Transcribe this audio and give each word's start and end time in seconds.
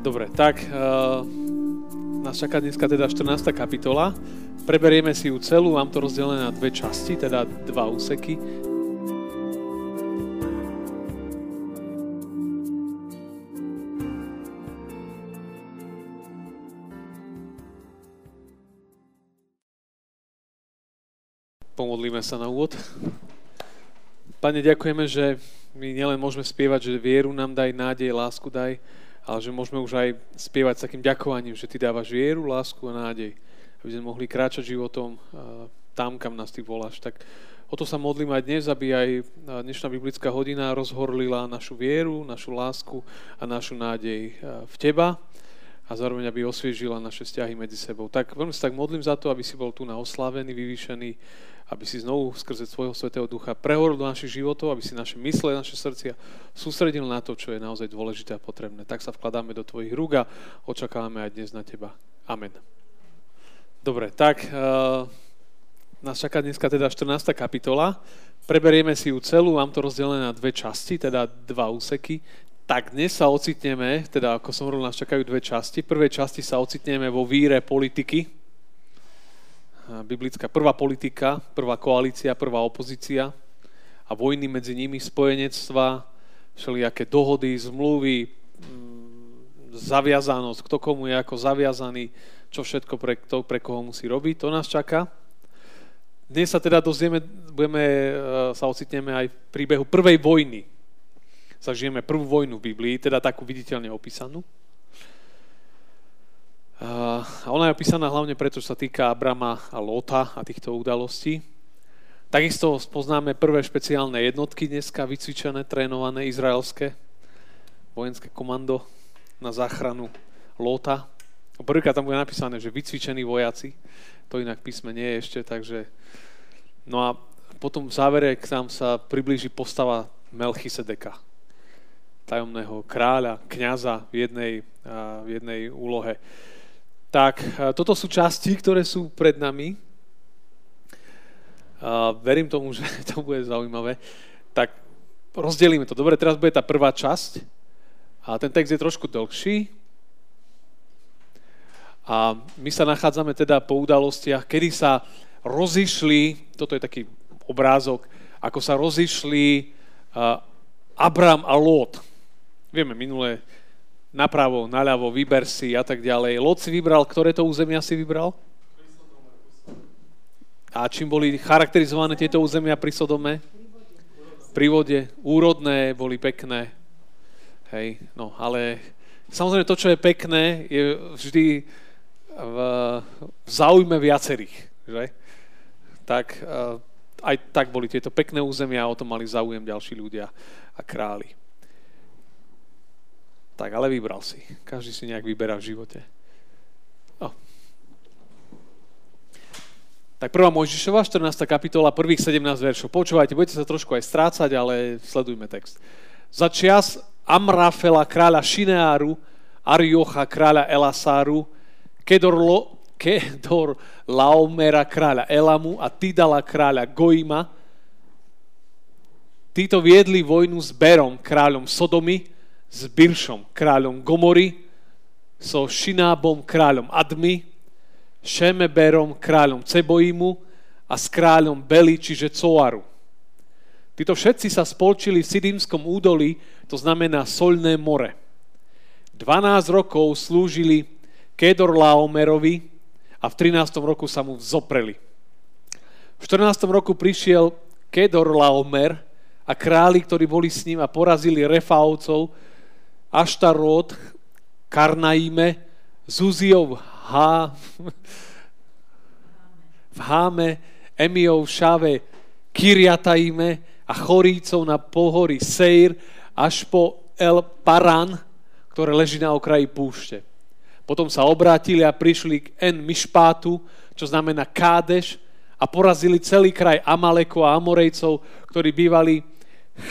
Dobre, 0.00 0.32
tak 0.32 0.64
uh, 0.64 1.28
nás 2.24 2.40
čaká 2.40 2.56
dneska 2.56 2.88
teda 2.88 3.04
14. 3.04 3.52
kapitola. 3.52 4.16
Preberieme 4.64 5.12
si 5.12 5.28
ju 5.28 5.36
celú, 5.36 5.76
mám 5.76 5.92
to 5.92 6.00
rozdelené 6.00 6.48
na 6.48 6.52
dve 6.56 6.72
časti, 6.72 7.20
teda 7.20 7.44
dva 7.44 7.84
úseky. 7.84 8.40
Pomodlíme 21.76 22.24
sa 22.24 22.40
na 22.40 22.48
úvod. 22.48 22.72
Pane, 24.40 24.64
ďakujeme, 24.64 25.04
že 25.04 25.36
my 25.76 25.92
nielen 25.92 26.16
môžeme 26.16 26.40
spievať, 26.40 26.88
že 26.88 26.96
vieru 26.96 27.36
nám 27.36 27.52
daj, 27.52 27.76
nádej, 27.76 28.16
lásku 28.16 28.48
daj, 28.48 28.80
ale 29.26 29.38
že 29.44 29.52
môžeme 29.52 29.80
už 29.82 29.92
aj 29.96 30.08
spievať 30.36 30.74
s 30.80 30.84
takým 30.88 31.02
ďakovaním, 31.04 31.56
že 31.58 31.68
Ty 31.68 31.90
dávaš 31.90 32.12
vieru, 32.12 32.48
lásku 32.48 32.80
a 32.88 33.10
nádej, 33.10 33.36
aby 33.84 33.90
sme 33.92 34.08
mohli 34.08 34.24
kráčať 34.28 34.72
životom 34.72 35.20
tam, 35.92 36.16
kam 36.16 36.36
nás 36.36 36.52
Ty 36.52 36.64
voláš. 36.64 37.00
Tak 37.00 37.20
o 37.68 37.74
to 37.76 37.84
sa 37.84 38.00
modlím 38.00 38.32
aj 38.32 38.42
dnes, 38.42 38.64
aby 38.66 38.86
aj 38.92 39.08
dnešná 39.44 39.88
biblická 39.92 40.32
hodina 40.32 40.72
rozhorlila 40.72 41.46
našu 41.46 41.76
vieru, 41.76 42.24
našu 42.24 42.56
lásku 42.56 43.04
a 43.36 43.44
našu 43.44 43.76
nádej 43.76 44.36
v 44.42 44.74
Teba 44.80 45.20
a 45.90 45.98
zároveň 45.98 46.30
aby 46.30 46.46
osviežila 46.46 47.02
naše 47.02 47.26
vzťahy 47.26 47.58
medzi 47.58 47.74
sebou. 47.74 48.06
Tak 48.06 48.38
veľmi 48.38 48.54
sa 48.54 48.70
tak 48.70 48.78
modlím 48.78 49.02
za 49.02 49.18
to, 49.18 49.26
aby 49.26 49.42
si 49.42 49.58
bol 49.58 49.74
tu 49.74 49.82
na 49.82 49.98
oslávený, 49.98 50.54
vyvýšený, 50.54 51.10
aby 51.66 51.82
si 51.82 51.98
znovu 51.98 52.30
skrze 52.38 52.62
svojho 52.70 52.94
Svetého 52.94 53.26
Ducha 53.26 53.58
prehovoril 53.58 53.98
do 53.98 54.06
našich 54.06 54.38
životov, 54.38 54.70
aby 54.70 54.86
si 54.86 54.94
naše 54.94 55.18
mysle, 55.18 55.50
naše 55.50 55.74
srdcia 55.74 56.14
sústredil 56.54 57.02
na 57.10 57.18
to, 57.18 57.34
čo 57.34 57.50
je 57.50 57.58
naozaj 57.58 57.90
dôležité 57.90 58.38
a 58.38 58.42
potrebné. 58.42 58.86
Tak 58.86 59.02
sa 59.02 59.10
vkladáme 59.10 59.50
do 59.50 59.66
Tvojich 59.66 59.90
rúk 59.90 60.22
a 60.22 60.30
očakávame 60.62 61.26
aj 61.26 61.34
dnes 61.34 61.50
na 61.50 61.66
Teba. 61.66 61.90
Amen. 62.30 62.54
Dobre, 63.82 64.14
tak 64.14 64.46
uh, 64.46 65.10
nás 66.06 66.22
čaká 66.22 66.38
dneska 66.38 66.70
teda 66.70 66.86
14. 66.86 67.34
kapitola. 67.34 67.98
Preberieme 68.46 68.94
si 68.94 69.10
ju 69.10 69.18
celú, 69.18 69.58
mám 69.58 69.74
to 69.74 69.82
rozdelené 69.82 70.22
na 70.22 70.34
dve 70.34 70.54
časti, 70.54 71.02
teda 71.02 71.26
dva 71.26 71.66
úseky. 71.70 72.22
Tak 72.70 72.94
dnes 72.94 73.10
sa 73.10 73.26
ocitneme, 73.26 74.06
teda 74.14 74.38
ako 74.38 74.54
som 74.54 74.70
hovoril, 74.70 74.86
nás 74.86 74.94
čakajú 74.94 75.26
dve 75.26 75.42
časti. 75.42 75.82
V 75.82 75.90
prvej 75.90 76.22
časti 76.22 76.38
sa 76.38 76.62
ocitneme 76.62 77.10
vo 77.10 77.26
víre 77.26 77.58
politiky. 77.58 78.30
Biblická 80.06 80.46
prvá 80.46 80.70
politika, 80.70 81.42
prvá 81.50 81.74
koalícia, 81.74 82.30
prvá 82.38 82.62
opozícia 82.62 83.34
a 84.06 84.14
vojny 84.14 84.46
medzi 84.46 84.78
nimi, 84.78 85.02
spojenectva, 85.02 86.06
všelijaké 86.54 87.10
dohody, 87.10 87.58
zmluvy, 87.58 88.30
mm, 88.62 89.74
zaviazanosť, 89.74 90.62
kto 90.62 90.78
komu 90.78 91.10
je 91.10 91.18
ako 91.18 91.34
zaviazaný, 91.42 92.14
čo 92.54 92.62
všetko 92.62 92.94
pre, 93.02 93.18
kto, 93.18 93.42
pre 93.42 93.58
koho 93.58 93.82
musí 93.82 94.06
robiť, 94.06 94.46
to 94.46 94.46
nás 94.46 94.70
čaká. 94.70 95.10
Dnes 96.30 96.54
sa 96.54 96.62
teda 96.62 96.78
dozvieme, 96.78 97.18
budeme, 97.50 97.82
e, 97.82 98.14
sa 98.54 98.70
ocitneme 98.70 99.10
aj 99.10 99.26
v 99.26 99.34
príbehu 99.50 99.82
prvej 99.82 100.22
vojny 100.22 100.70
zažijeme 101.60 102.00
prvú 102.00 102.24
vojnu 102.24 102.56
v 102.56 102.72
Biblii, 102.72 102.96
teda 102.96 103.20
takú 103.20 103.44
viditeľne 103.44 103.92
opísanú. 103.92 104.40
A 106.80 107.48
ona 107.52 107.68
je 107.68 107.76
opísaná 107.76 108.08
hlavne 108.08 108.32
preto, 108.32 108.56
že 108.56 108.72
sa 108.72 108.76
týka 108.76 109.12
Abrama 109.12 109.60
a 109.68 109.76
Lota 109.76 110.32
a 110.32 110.40
týchto 110.40 110.72
udalostí. 110.72 111.44
Takisto 112.32 112.80
poznáme 112.88 113.36
prvé 113.36 113.60
špeciálne 113.60 114.16
jednotky 114.24 114.64
dneska, 114.64 115.04
vycvičené, 115.04 115.68
trénované, 115.68 116.24
izraelské, 116.30 116.96
vojenské 117.92 118.32
komando 118.32 118.80
na 119.42 119.52
záchranu 119.52 120.08
Lota. 120.56 121.04
Prvýkrát 121.60 121.92
tam 121.92 122.08
bude 122.08 122.16
napísané, 122.16 122.56
že 122.56 122.72
vycvičení 122.72 123.20
vojaci, 123.20 123.76
to 124.32 124.40
inak 124.40 124.64
písme 124.64 124.96
nie 124.96 125.04
je 125.04 125.20
ešte, 125.20 125.40
takže... 125.44 125.78
No 126.88 127.04
a 127.04 127.08
potom 127.60 127.92
v 127.92 127.92
závere 127.92 128.40
k 128.40 128.48
nám 128.56 128.72
sa 128.72 128.96
priblíži 128.96 129.52
postava 129.52 130.08
Melchisedeka, 130.32 131.20
tajomného 132.30 132.86
kráľa, 132.86 133.42
kňaza 133.50 134.06
v 134.14 134.14
jednej, 134.22 134.52
v 135.26 135.28
jednej 135.34 135.66
úlohe. 135.66 136.14
Tak 137.10 137.42
toto 137.74 137.90
sú 137.98 138.06
časti, 138.06 138.54
ktoré 138.54 138.86
sú 138.86 139.10
pred 139.10 139.34
nami. 139.34 139.74
Verím 142.22 142.46
tomu, 142.46 142.70
že 142.70 142.86
to 143.10 143.18
bude 143.18 143.42
zaujímavé. 143.42 143.98
Tak 144.54 144.70
rozdelíme 145.34 145.82
to. 145.90 145.98
Dobre, 145.98 146.14
teraz 146.14 146.38
bude 146.38 146.54
tá 146.54 146.62
prvá 146.62 146.94
časť. 146.94 147.42
A 148.22 148.38
ten 148.38 148.52
text 148.54 148.70
je 148.70 148.78
trošku 148.78 149.10
dlhší. 149.10 149.66
A 152.06 152.38
my 152.62 152.70
sa 152.70 152.86
nachádzame 152.86 153.34
teda 153.34 153.58
po 153.58 153.82
udalostiach, 153.82 154.46
kedy 154.46 154.70
sa 154.70 155.02
rozišli, 155.42 156.54
toto 156.54 156.78
je 156.78 156.82
taký 156.82 157.00
obrázok, 157.50 158.06
ako 158.38 158.58
sa 158.62 158.78
rozišli 158.78 159.74
Abram 160.94 161.42
a 161.42 161.54
Lot. 161.58 162.09
Vieme, 162.70 162.94
minulé 162.94 163.42
napravo, 164.14 164.70
naľavo, 164.70 165.10
vyber 165.10 165.42
si 165.42 165.74
a 165.74 165.82
tak 165.82 165.98
ďalej. 165.98 166.38
Lot 166.38 166.62
si 166.62 166.70
vybral, 166.70 167.02
ktoré 167.02 167.34
to 167.34 167.42
územia 167.42 167.82
si 167.82 167.98
vybral? 167.98 168.30
A 170.70 170.86
čím 170.86 171.10
boli 171.10 171.34
charakterizované 171.34 172.14
tieto 172.14 172.38
územia 172.38 172.78
pri 172.78 172.94
Sodome? 172.94 173.42
Pri 174.54 174.70
vode. 174.70 175.10
Úrodné, 175.26 175.98
boli 175.98 176.14
pekné. 176.14 176.70
Hej, 177.74 177.98
no, 178.14 178.38
ale 178.38 178.78
samozrejme 179.34 179.66
to, 179.66 179.74
čo 179.74 179.90
je 179.90 179.98
pekné, 179.98 180.70
je 180.70 180.94
vždy 181.18 181.66
v, 182.38 182.56
v 183.18 183.50
záujme 183.50 183.98
viacerých. 183.98 184.54
Že? 184.86 185.04
Tak 186.06 186.26
eh, 186.38 187.26
aj 187.26 187.36
tak 187.50 187.74
boli 187.74 187.90
tieto 187.90 188.14
pekné 188.14 188.38
územia 188.38 188.86
a 188.86 188.90
o 188.90 188.94
to 188.94 189.02
mali 189.02 189.26
záujem 189.26 189.66
ďalší 189.66 189.98
ľudia 189.98 190.30
a 190.70 190.80
králi. 190.86 191.34
Tak, 193.60 193.76
ale 193.76 193.92
vybral 193.92 194.24
si. 194.24 194.40
Každý 194.64 194.88
si 194.88 195.04
nejak 195.04 195.20
vyberá 195.20 195.52
v 195.60 195.76
živote. 195.76 196.00
No. 197.20 197.28
Tak 200.16 200.32
prvá 200.32 200.48
Mojžišova, 200.48 201.04
14. 201.04 201.44
kapitola, 201.44 201.92
prvých 201.92 202.24
17 202.24 202.40
veršov. 202.56 202.88
Počúvajte, 202.88 203.36
budete 203.36 203.60
sa 203.60 203.68
trošku 203.68 203.92
aj 203.92 204.08
strácať, 204.08 204.50
ale 204.56 204.96
sledujme 205.04 205.44
text. 205.44 205.76
Za 206.32 206.48
čias 206.48 207.04
Amrafela, 207.28 208.00
kráľa 208.08 208.40
Šineáru, 208.40 209.20
Ariocha, 209.60 210.24
kráľa 210.24 210.64
Elasáru, 210.64 211.44
Kedor, 212.00 212.40
Lo, 212.40 212.80
Kedor 212.96 213.76
Laomera, 214.08 214.88
kráľa 214.88 215.28
Elamu 215.28 215.76
a 215.76 215.92
Tidala, 215.92 216.40
kráľa 216.40 216.88
Goima. 216.88 217.52
Títo 219.52 219.84
viedli 219.84 220.24
vojnu 220.24 220.56
s 220.56 220.72
Berom, 220.72 221.20
kráľom 221.20 221.68
Sodomy, 221.68 222.39
s 222.70 222.86
Biršom, 222.86 223.50
kráľom 223.50 224.06
Gomory, 224.06 224.70
so 225.40 225.66
Šinábom, 225.66 226.46
kráľom 226.46 226.86
Admy, 226.94 227.42
Šemeberom, 228.22 229.18
kráľom 229.18 229.66
Ceboimu 229.66 230.38
a 230.86 230.94
s 230.94 231.10
kráľom 231.10 231.58
Beli, 231.58 231.98
čiže 231.98 232.30
Coaru. 232.30 232.86
Títo 233.98 234.14
všetci 234.14 234.48
sa 234.48 234.64
spolčili 234.64 235.20
v 235.20 235.28
Sidímskom 235.28 235.84
údolí, 235.84 236.38
to 236.70 236.78
znamená 236.78 237.26
Solné 237.26 237.74
more. 237.74 238.16
12 239.18 239.68
rokov 239.68 240.16
slúžili 240.16 240.88
Kedor 241.36 241.76
Laomerovi 241.76 242.64
a 243.20 243.28
v 243.28 243.34
13. 243.36 243.76
roku 243.80 244.08
sa 244.08 244.24
mu 244.24 244.36
vzopreli. 244.40 244.96
V 246.20 246.24
14. 246.24 246.68
roku 246.68 246.96
prišiel 246.96 247.52
Kedor 247.92 248.28
Laomer 248.32 248.96
a 249.44 249.52
králi, 249.52 250.04
ktorí 250.04 250.24
boli 250.24 250.48
s 250.48 250.64
ním 250.64 250.80
a 250.80 250.88
porazili 250.88 251.44
Refaovcov, 251.44 252.32
Aštarot, 253.10 253.94
Karnaíme, 254.70 255.58
Zuziov 256.06 256.78
H, 257.10 257.14
v 259.90 259.98
Háme, 259.98 260.48
Emiov 260.94 261.46
Šave, 261.50 262.02
Kyriataime 262.54 263.62
a 263.86 263.94
Chorícov 263.94 264.62
na 264.66 264.78
pohory 264.78 265.42
Seir 265.42 265.98
až 266.34 266.66
po 266.66 267.14
El 267.18 267.42
Paran, 267.66 268.14
ktoré 268.70 268.94
leží 268.94 269.18
na 269.18 269.34
okraji 269.34 269.66
púšte. 269.66 270.16
Potom 270.86 271.06
sa 271.06 271.26
obrátili 271.26 271.86
a 271.86 271.94
prišli 271.94 272.36
k 272.42 272.46
En 272.58 272.82
Mišpátu, 272.82 273.62
čo 273.94 274.04
znamená 274.06 274.42
Kádeš, 274.46 275.18
a 275.60 275.68
porazili 275.68 276.16
celý 276.16 276.50
kraj 276.56 276.80
Amaleko 276.88 277.44
a 277.44 277.52
Amorejcov, 277.54 278.24
ktorí 278.48 278.72
bývali 278.72 279.20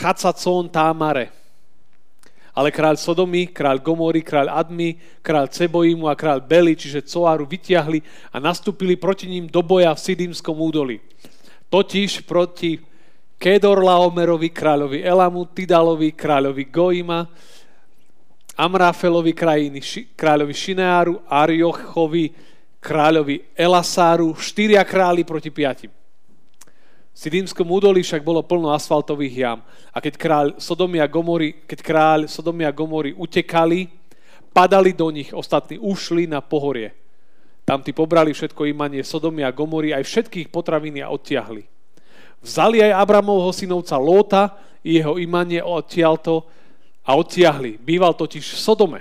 Chacacón 0.02 0.66
Támare. 0.66 1.39
Ale 2.60 2.68
kráľ 2.68 3.00
Sodomy, 3.00 3.48
kráľ 3.48 3.80
Gomory, 3.80 4.20
kráľ 4.20 4.52
Admy, 4.52 5.00
kráľ 5.24 5.48
Ceboimu 5.48 6.12
a 6.12 6.12
kráľ 6.12 6.44
Beli, 6.44 6.76
čiže 6.76 7.08
Coáru, 7.08 7.48
vytiahli 7.48 8.04
a 8.28 8.36
nastúpili 8.36 9.00
proti 9.00 9.24
ním 9.24 9.48
do 9.48 9.64
boja 9.64 9.96
v 9.96 10.04
Sidímskom 10.04 10.60
údoli. 10.60 11.00
Totiž 11.72 12.28
proti 12.28 12.76
Kedor 13.40 13.80
Laomerovi, 13.80 14.52
kráľovi 14.52 15.00
Elamu, 15.00 15.48
Tidalovi, 15.48 16.12
kráľovi 16.12 16.68
Goima 16.68 17.24
Amrafelovi 18.60 19.32
krajiny, 19.32 19.80
kráľovi 20.12 20.52
Šineáru, 20.52 21.24
Ariochovi, 21.24 22.28
kráľovi 22.76 23.56
Elasáru, 23.56 24.36
štyria 24.36 24.84
králi 24.84 25.24
proti 25.24 25.48
piatim. 25.48 25.88
Sidímskom 27.20 27.68
údolí 27.68 28.00
však 28.00 28.24
bolo 28.24 28.40
plno 28.40 28.72
asfaltových 28.72 29.34
jam. 29.44 29.60
A 29.92 30.00
keď 30.00 30.14
kráľ 30.16 30.46
Sodomia 30.56 31.04
Gomory, 31.04 31.68
keď 31.68 31.78
kráľ 31.84 32.20
Sodomia 32.32 32.72
Gomory 32.72 33.12
utekali, 33.12 33.92
padali 34.56 34.96
do 34.96 35.12
nich, 35.12 35.28
ostatní 35.36 35.76
ušli 35.76 36.24
na 36.24 36.40
pohorie. 36.40 36.96
Tam 37.68 37.84
tí 37.84 37.92
pobrali 37.92 38.32
všetko 38.32 38.64
imanie 38.72 39.04
Sodomia 39.04 39.52
Gomory, 39.52 39.92
aj 39.92 40.08
všetkých 40.08 40.48
potraviny 40.48 41.04
a 41.04 41.12
odtiahli. 41.12 41.68
Vzali 42.40 42.80
aj 42.88 43.04
Abramovho 43.04 43.52
synovca 43.52 44.00
Lóta 44.00 44.56
jeho 44.80 45.20
imanie 45.20 45.60
odtiaľto 45.60 46.48
a 47.04 47.20
odtiahli. 47.20 47.76
Býval 47.84 48.16
totiž 48.16 48.48
v 48.48 48.62
Sodome. 48.64 49.00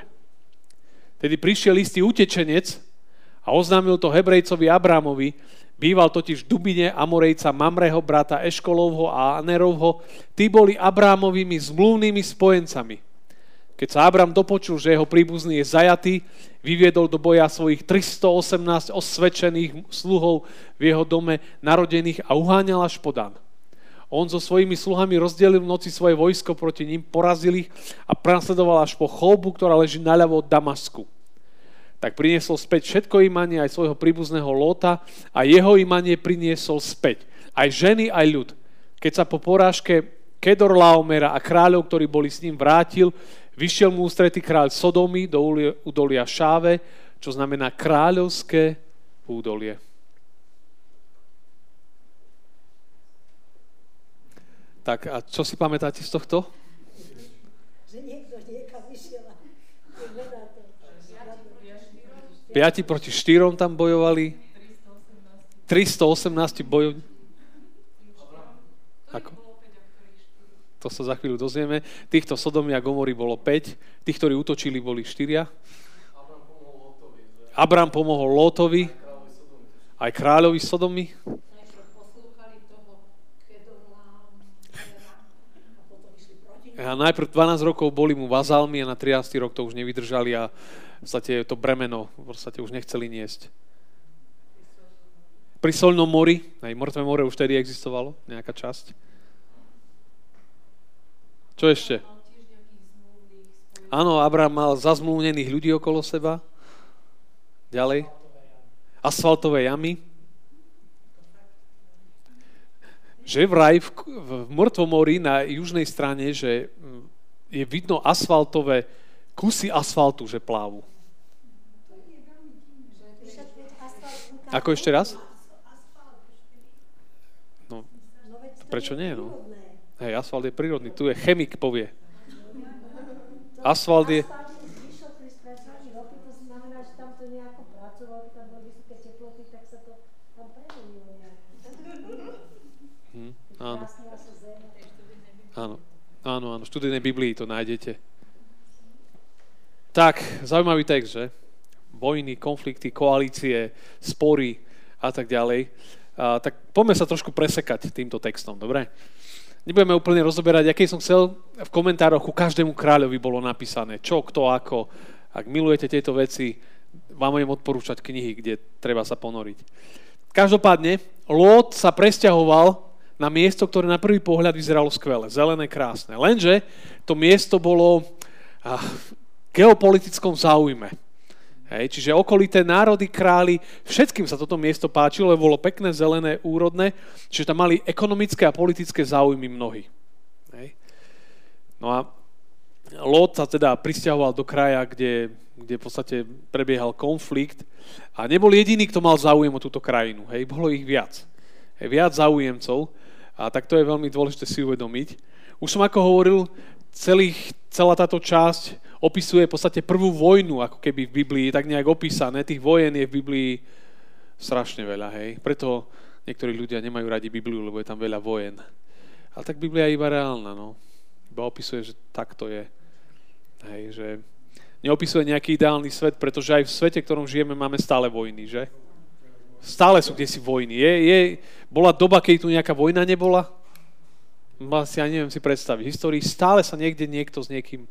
Tedy 1.23 1.39
prišiel 1.39 1.79
istý 1.79 2.03
utečenec 2.03 2.83
a 3.47 3.55
oznámil 3.55 3.95
to 3.95 4.11
Hebrejcovi 4.11 4.67
Abrámovi, 4.67 5.31
býval 5.79 6.11
totiž 6.11 6.43
v 6.43 6.49
Dubine 6.51 6.87
Amorejca 6.91 7.55
Mamreho, 7.55 8.03
brata 8.03 8.43
Eškolovho 8.43 9.07
a 9.07 9.39
Anerovho, 9.39 10.03
tí 10.35 10.51
boli 10.51 10.75
Abrámovými 10.75 11.55
zmluvnými 11.55 12.19
spojencami. 12.19 12.99
Keď 13.79 13.87
sa 13.95 14.11
Abram 14.11 14.35
dopočul, 14.35 14.75
že 14.75 14.91
jeho 14.91 15.07
príbuzný 15.07 15.63
je 15.63 15.71
zajatý, 15.71 16.13
vyviedol 16.59 17.07
do 17.07 17.15
boja 17.15 17.47
svojich 17.47 17.87
318 17.87 18.91
osvedčených 18.91 19.87
sluhov 19.87 20.43
v 20.75 20.91
jeho 20.91 21.07
dome 21.07 21.39
narodených 21.63 22.27
a 22.27 22.35
uháňal 22.35 22.83
až 22.83 22.99
podan. 22.99 23.31
On 24.11 24.27
so 24.27 24.41
svojimi 24.41 24.75
sluhami 24.75 25.15
rozdelil 25.21 25.63
v 25.63 25.69
noci 25.69 25.87
svoje 25.93 26.17
vojsko 26.17 26.59
proti 26.59 26.83
ním, 26.83 26.99
porazil 26.99 27.63
ich 27.63 27.71
a 28.03 28.11
prenasledoval 28.11 28.83
až 28.83 28.99
po 28.99 29.07
cholbu, 29.07 29.55
ktorá 29.55 29.79
leží 29.79 30.01
naľavo 30.01 30.43
od 30.43 30.49
Damasku. 30.51 31.07
Tak 31.99 32.15
priniesol 32.15 32.55
späť 32.55 32.87
všetko 32.87 33.27
imanie 33.27 33.59
aj 33.59 33.75
svojho 33.75 33.95
príbuzného 33.95 34.47
Lóta 34.47 35.03
a 35.35 35.43
jeho 35.43 35.75
imanie 35.75 36.15
priniesol 36.15 36.79
späť. 36.79 37.27
Aj 37.51 37.67
ženy, 37.67 38.07
aj 38.07 38.25
ľud. 38.31 38.49
Keď 39.03 39.11
sa 39.19 39.25
po 39.27 39.39
porážke 39.39 40.23
Kedor 40.39 40.71
Laomera 40.71 41.35
a 41.35 41.43
kráľov, 41.43 41.91
ktorí 41.91 42.07
boli 42.07 42.31
s 42.31 42.39
ním, 42.39 42.55
vrátil, 42.55 43.11
vyšiel 43.59 43.91
mu 43.91 44.07
ústretý 44.07 44.39
kráľ 44.39 44.71
Sodomy 44.71 45.27
do 45.27 45.43
údolia 45.83 46.23
Šáve, 46.23 46.79
čo 47.19 47.35
znamená 47.35 47.75
kráľovské 47.75 48.79
údolie. 49.27 49.75
Tak 54.87 54.99
a 55.11 55.19
čo 55.19 55.43
si 55.43 55.59
pamätáte 55.59 55.99
z 55.99 56.07
tohto? 56.07 56.47
Že 57.91 57.99
niekto 58.07 58.39
niekam 58.47 58.87
vyšiel 58.87 59.18
a 62.49 62.53
Piati 62.53 62.81
proti 62.81 63.13
štyrom 63.13 63.53
tam 63.53 63.77
bojovali. 63.77 64.33
318 65.69 66.65
bojov. 66.65 66.97
Ako? 69.13 69.37
To 70.81 70.87
sa 70.89 71.13
za 71.13 71.13
chvíľu 71.13 71.37
dozvieme. 71.37 71.85
Týchto 72.09 72.33
Sodomy 72.33 72.73
a 72.73 72.81
Gomory 72.81 73.13
bolo 73.13 73.37
5. 73.37 74.01
Tých, 74.01 74.17
ktorí 74.17 74.33
útočili, 74.33 74.81
boli 74.81 75.05
4. 75.05 75.45
Abram 77.53 77.93
pomohol 77.93 78.33
Lótovi. 78.33 78.89
Aj 80.01 80.09
kráľovi 80.09 80.57
Sodomy. 80.57 81.13
A 86.79 86.95
najprv 86.95 87.27
12 87.27 87.61
rokov 87.61 87.91
boli 87.91 88.15
mu 88.15 88.25
vazálmi 88.25 88.79
a 88.81 88.89
na 88.89 88.95
13. 88.95 89.35
rok 89.43 89.51
to 89.51 89.67
už 89.67 89.75
nevydržali 89.75 90.31
a 90.31 90.47
v 90.99 91.07
podstate 91.07 91.47
to 91.47 91.55
bremeno 91.55 92.11
v 92.19 92.35
podstate 92.35 92.59
už 92.59 92.75
nechceli 92.75 93.07
niesť. 93.07 93.47
Pri 95.63 95.71
Solnom 95.71 96.07
mori, 96.07 96.43
aj 96.59 96.75
Mŕtve 96.75 97.03
more 97.03 97.23
už 97.23 97.35
tedy 97.35 97.55
existovalo, 97.55 98.15
nejaká 98.27 98.51
časť. 98.51 98.91
Čo 101.59 101.65
ešte? 101.67 101.95
Áno, 103.91 104.23
Abraham 104.23 104.55
mal 104.55 104.71
zazmluvnených 104.79 105.51
ľudí 105.51 105.69
okolo 105.75 105.99
seba. 105.99 106.39
Ďalej. 107.71 108.07
Asfaltové 109.03 109.67
jamy. 109.67 109.99
že 113.29 113.45
vraj 113.45 113.77
v, 113.77 113.89
v 114.09 114.29
Mŕtvom 114.49 114.89
mori 114.89 115.21
na 115.21 115.45
južnej 115.45 115.85
strane, 115.85 116.33
že 116.33 116.73
mm, 116.73 117.01
je 117.53 117.63
vidno 117.69 118.01
asfaltové, 118.01 118.89
kusy 119.39 119.71
asfaltu, 119.71 120.27
že 120.27 120.43
plávu. 120.43 120.83
Ako 124.51 124.75
ešte 124.75 124.91
raz? 124.91 125.15
No, 127.71 127.87
prečo 128.67 128.99
nie, 128.99 129.15
no? 129.15 129.39
Hej, 130.03 130.19
asfalt 130.19 130.43
je 130.43 130.51
prírodný, 130.51 130.91
tu 130.91 131.07
je 131.07 131.15
chemik, 131.15 131.55
povie. 131.55 131.87
Asfalt 133.63 134.11
je... 134.11 134.27
Áno. 143.59 143.83
Áno, 145.59 145.75
áno, 146.23 146.47
áno. 146.55 146.63
V 146.63 146.71
študijnej 146.71 147.03
Biblii 147.03 147.35
to 147.35 147.43
nájdete. 147.43 148.08
Tak, 149.89 150.21
zaujímavý 150.45 150.85
text, 150.85 151.17
že? 151.17 151.33
Vojny, 151.97 152.37
konflikty, 152.37 152.93
koalície, 152.93 153.73
spory 153.97 154.61
a 155.01 155.09
tak 155.09 155.25
ďalej. 155.25 155.65
A, 156.13 156.37
tak 156.37 156.61
poďme 156.69 156.93
sa 156.93 157.09
trošku 157.09 157.33
presekať 157.33 157.89
týmto 157.89 158.21
textom, 158.21 158.53
dobre? 158.53 158.85
Nebudeme 159.65 159.97
úplne 159.97 160.21
rozoberať, 160.21 160.69
aký 160.69 160.85
som 160.85 161.01
chcel 161.01 161.33
v 161.57 161.73
komentároch 161.73 162.21
ku 162.21 162.29
každému 162.29 162.77
kráľovi 162.77 163.17
bolo 163.17 163.41
napísané, 163.41 163.97
čo, 163.97 164.21
kto, 164.21 164.53
ako. 164.53 164.93
Ak 165.33 165.49
milujete 165.49 165.89
tieto 165.89 166.13
veci, 166.13 166.53
vám 167.09 167.33
budem 167.33 167.49
odporúčať 167.49 168.05
knihy, 168.05 168.37
kde 168.37 168.61
treba 168.77 169.01
sa 169.01 169.17
ponoriť. 169.17 169.57
Každopádne, 170.29 171.01
Lót 171.25 171.73
sa 171.73 171.89
presťahoval 171.89 172.77
na 173.17 173.29
miesto, 173.33 173.65
ktoré 173.65 173.89
na 173.89 173.97
prvý 173.97 174.21
pohľad 174.21 174.53
vyzeralo 174.53 174.93
skvele, 174.93 175.33
zelené, 175.33 175.65
krásne. 175.65 176.13
Lenže 176.13 176.61
to 177.09 177.17
miesto 177.17 177.57
bolo 177.57 178.05
v 178.63 179.18
geopolitickom 179.59 180.31
záujme. 180.39 180.95
Hej, 181.69 181.99
čiže 181.99 182.17
okolité 182.17 182.65
národy, 182.65 183.05
králi, 183.05 183.61
všetkým 183.85 184.25
sa 184.25 184.39
toto 184.39 184.57
miesto 184.57 184.89
páčilo, 184.89 185.37
bolo 185.37 185.53
pekné, 185.53 185.93
zelené, 185.93 186.41
úrodné, 186.41 186.97
čiže 187.29 187.53
tam 187.53 187.61
mali 187.61 187.77
ekonomické 187.85 188.49
a 188.49 188.55
politické 188.55 189.05
záujmy 189.05 189.45
mnohí. 189.45 189.85
Hej. 190.57 190.73
No 191.77 191.93
a 191.93 192.09
Lot 193.05 193.37
sa 193.37 193.45
teda 193.45 193.77
pristahoval 193.77 194.33
do 194.33 194.41
kraja, 194.41 194.81
kde, 194.81 195.29
kde 195.53 195.77
v 195.77 195.83
podstate 195.83 196.15
prebiehal 196.49 196.89
konflikt 196.89 197.61
a 198.17 198.25
nebol 198.25 198.49
jediný, 198.49 198.89
kto 198.89 198.97
mal 198.97 199.13
záujem 199.13 199.53
o 199.53 199.61
túto 199.61 199.77
krajinu. 199.77 200.25
Hej, 200.33 200.49
bolo 200.49 200.73
ich 200.73 200.81
viac. 200.81 201.21
Hej, 201.77 201.87
viac 201.93 202.17
záujemcov. 202.17 202.89
A 203.37 203.53
tak 203.53 203.69
to 203.69 203.77
je 203.77 203.85
veľmi 203.85 204.09
dôležité 204.09 204.49
si 204.49 204.65
uvedomiť. 204.65 205.21
Už 205.61 205.69
som 205.69 205.85
ako 205.85 206.01
hovoril, 206.01 206.49
celých, 206.91 207.53
celá 207.69 207.95
táto 207.95 208.19
časť 208.19 208.77
opisuje 208.99 209.47
v 209.47 209.53
podstate 209.55 209.79
prvú 209.79 210.11
vojnu, 210.11 210.59
ako 210.59 210.77
keby 210.83 211.07
v 211.07 211.15
Biblii, 211.23 211.47
tak 211.55 211.65
nejak 211.65 211.87
opísané. 211.87 212.43
Tých 212.43 212.59
vojen 212.59 212.91
je 212.95 213.07
v 213.07 213.15
Biblii 213.23 213.51
strašne 214.35 214.83
veľa, 214.83 215.07
hej. 215.15 215.39
Preto 215.39 215.87
niektorí 216.27 216.55
ľudia 216.55 216.83
nemajú 216.83 217.07
radi 217.07 217.31
Bibliu, 217.31 217.63
lebo 217.63 217.79
je 217.79 217.87
tam 217.87 217.99
veľa 217.99 218.19
vojen. 218.19 218.59
Ale 219.35 219.43
tak 219.47 219.55
Biblia 219.55 219.87
je 219.87 219.95
iba 219.95 220.11
reálna, 220.11 220.51
no. 220.51 220.75
Iba 221.31 221.47
opisuje, 221.47 221.91
že 221.91 221.93
tak 222.11 222.35
to 222.35 222.51
je. 222.51 222.67
Hej, 223.71 223.83
že 223.95 224.07
neopisuje 224.83 225.27
nejaký 225.27 225.59
ideálny 225.59 225.91
svet, 225.91 226.15
pretože 226.15 226.55
aj 226.55 226.63
v 226.67 226.71
svete, 226.71 226.99
ktorom 227.03 227.27
žijeme, 227.27 227.55
máme 227.55 227.75
stále 227.79 228.07
vojny, 228.07 228.47
že? 228.47 228.67
Stále 229.59 229.99
sú 229.99 230.15
kde 230.15 230.27
si 230.27 230.39
vojny. 230.39 230.79
Je, 230.79 230.93
je, 231.03 231.19
bola 231.67 231.91
doba, 231.91 232.23
keď 232.23 232.35
tu 232.39 232.47
nejaká 232.47 232.71
vojna 232.71 233.03
nebola? 233.03 233.51
Asi 234.59 234.99
ja 234.99 235.07
neviem 235.07 235.31
si 235.31 235.39
predstaviť. 235.39 235.83
V 235.87 235.91
histórii 235.91 236.19
stále 236.19 236.67
sa 236.67 236.75
niekde 236.75 237.07
niekto 237.07 237.39
s 237.39 237.47
niekým 237.47 237.87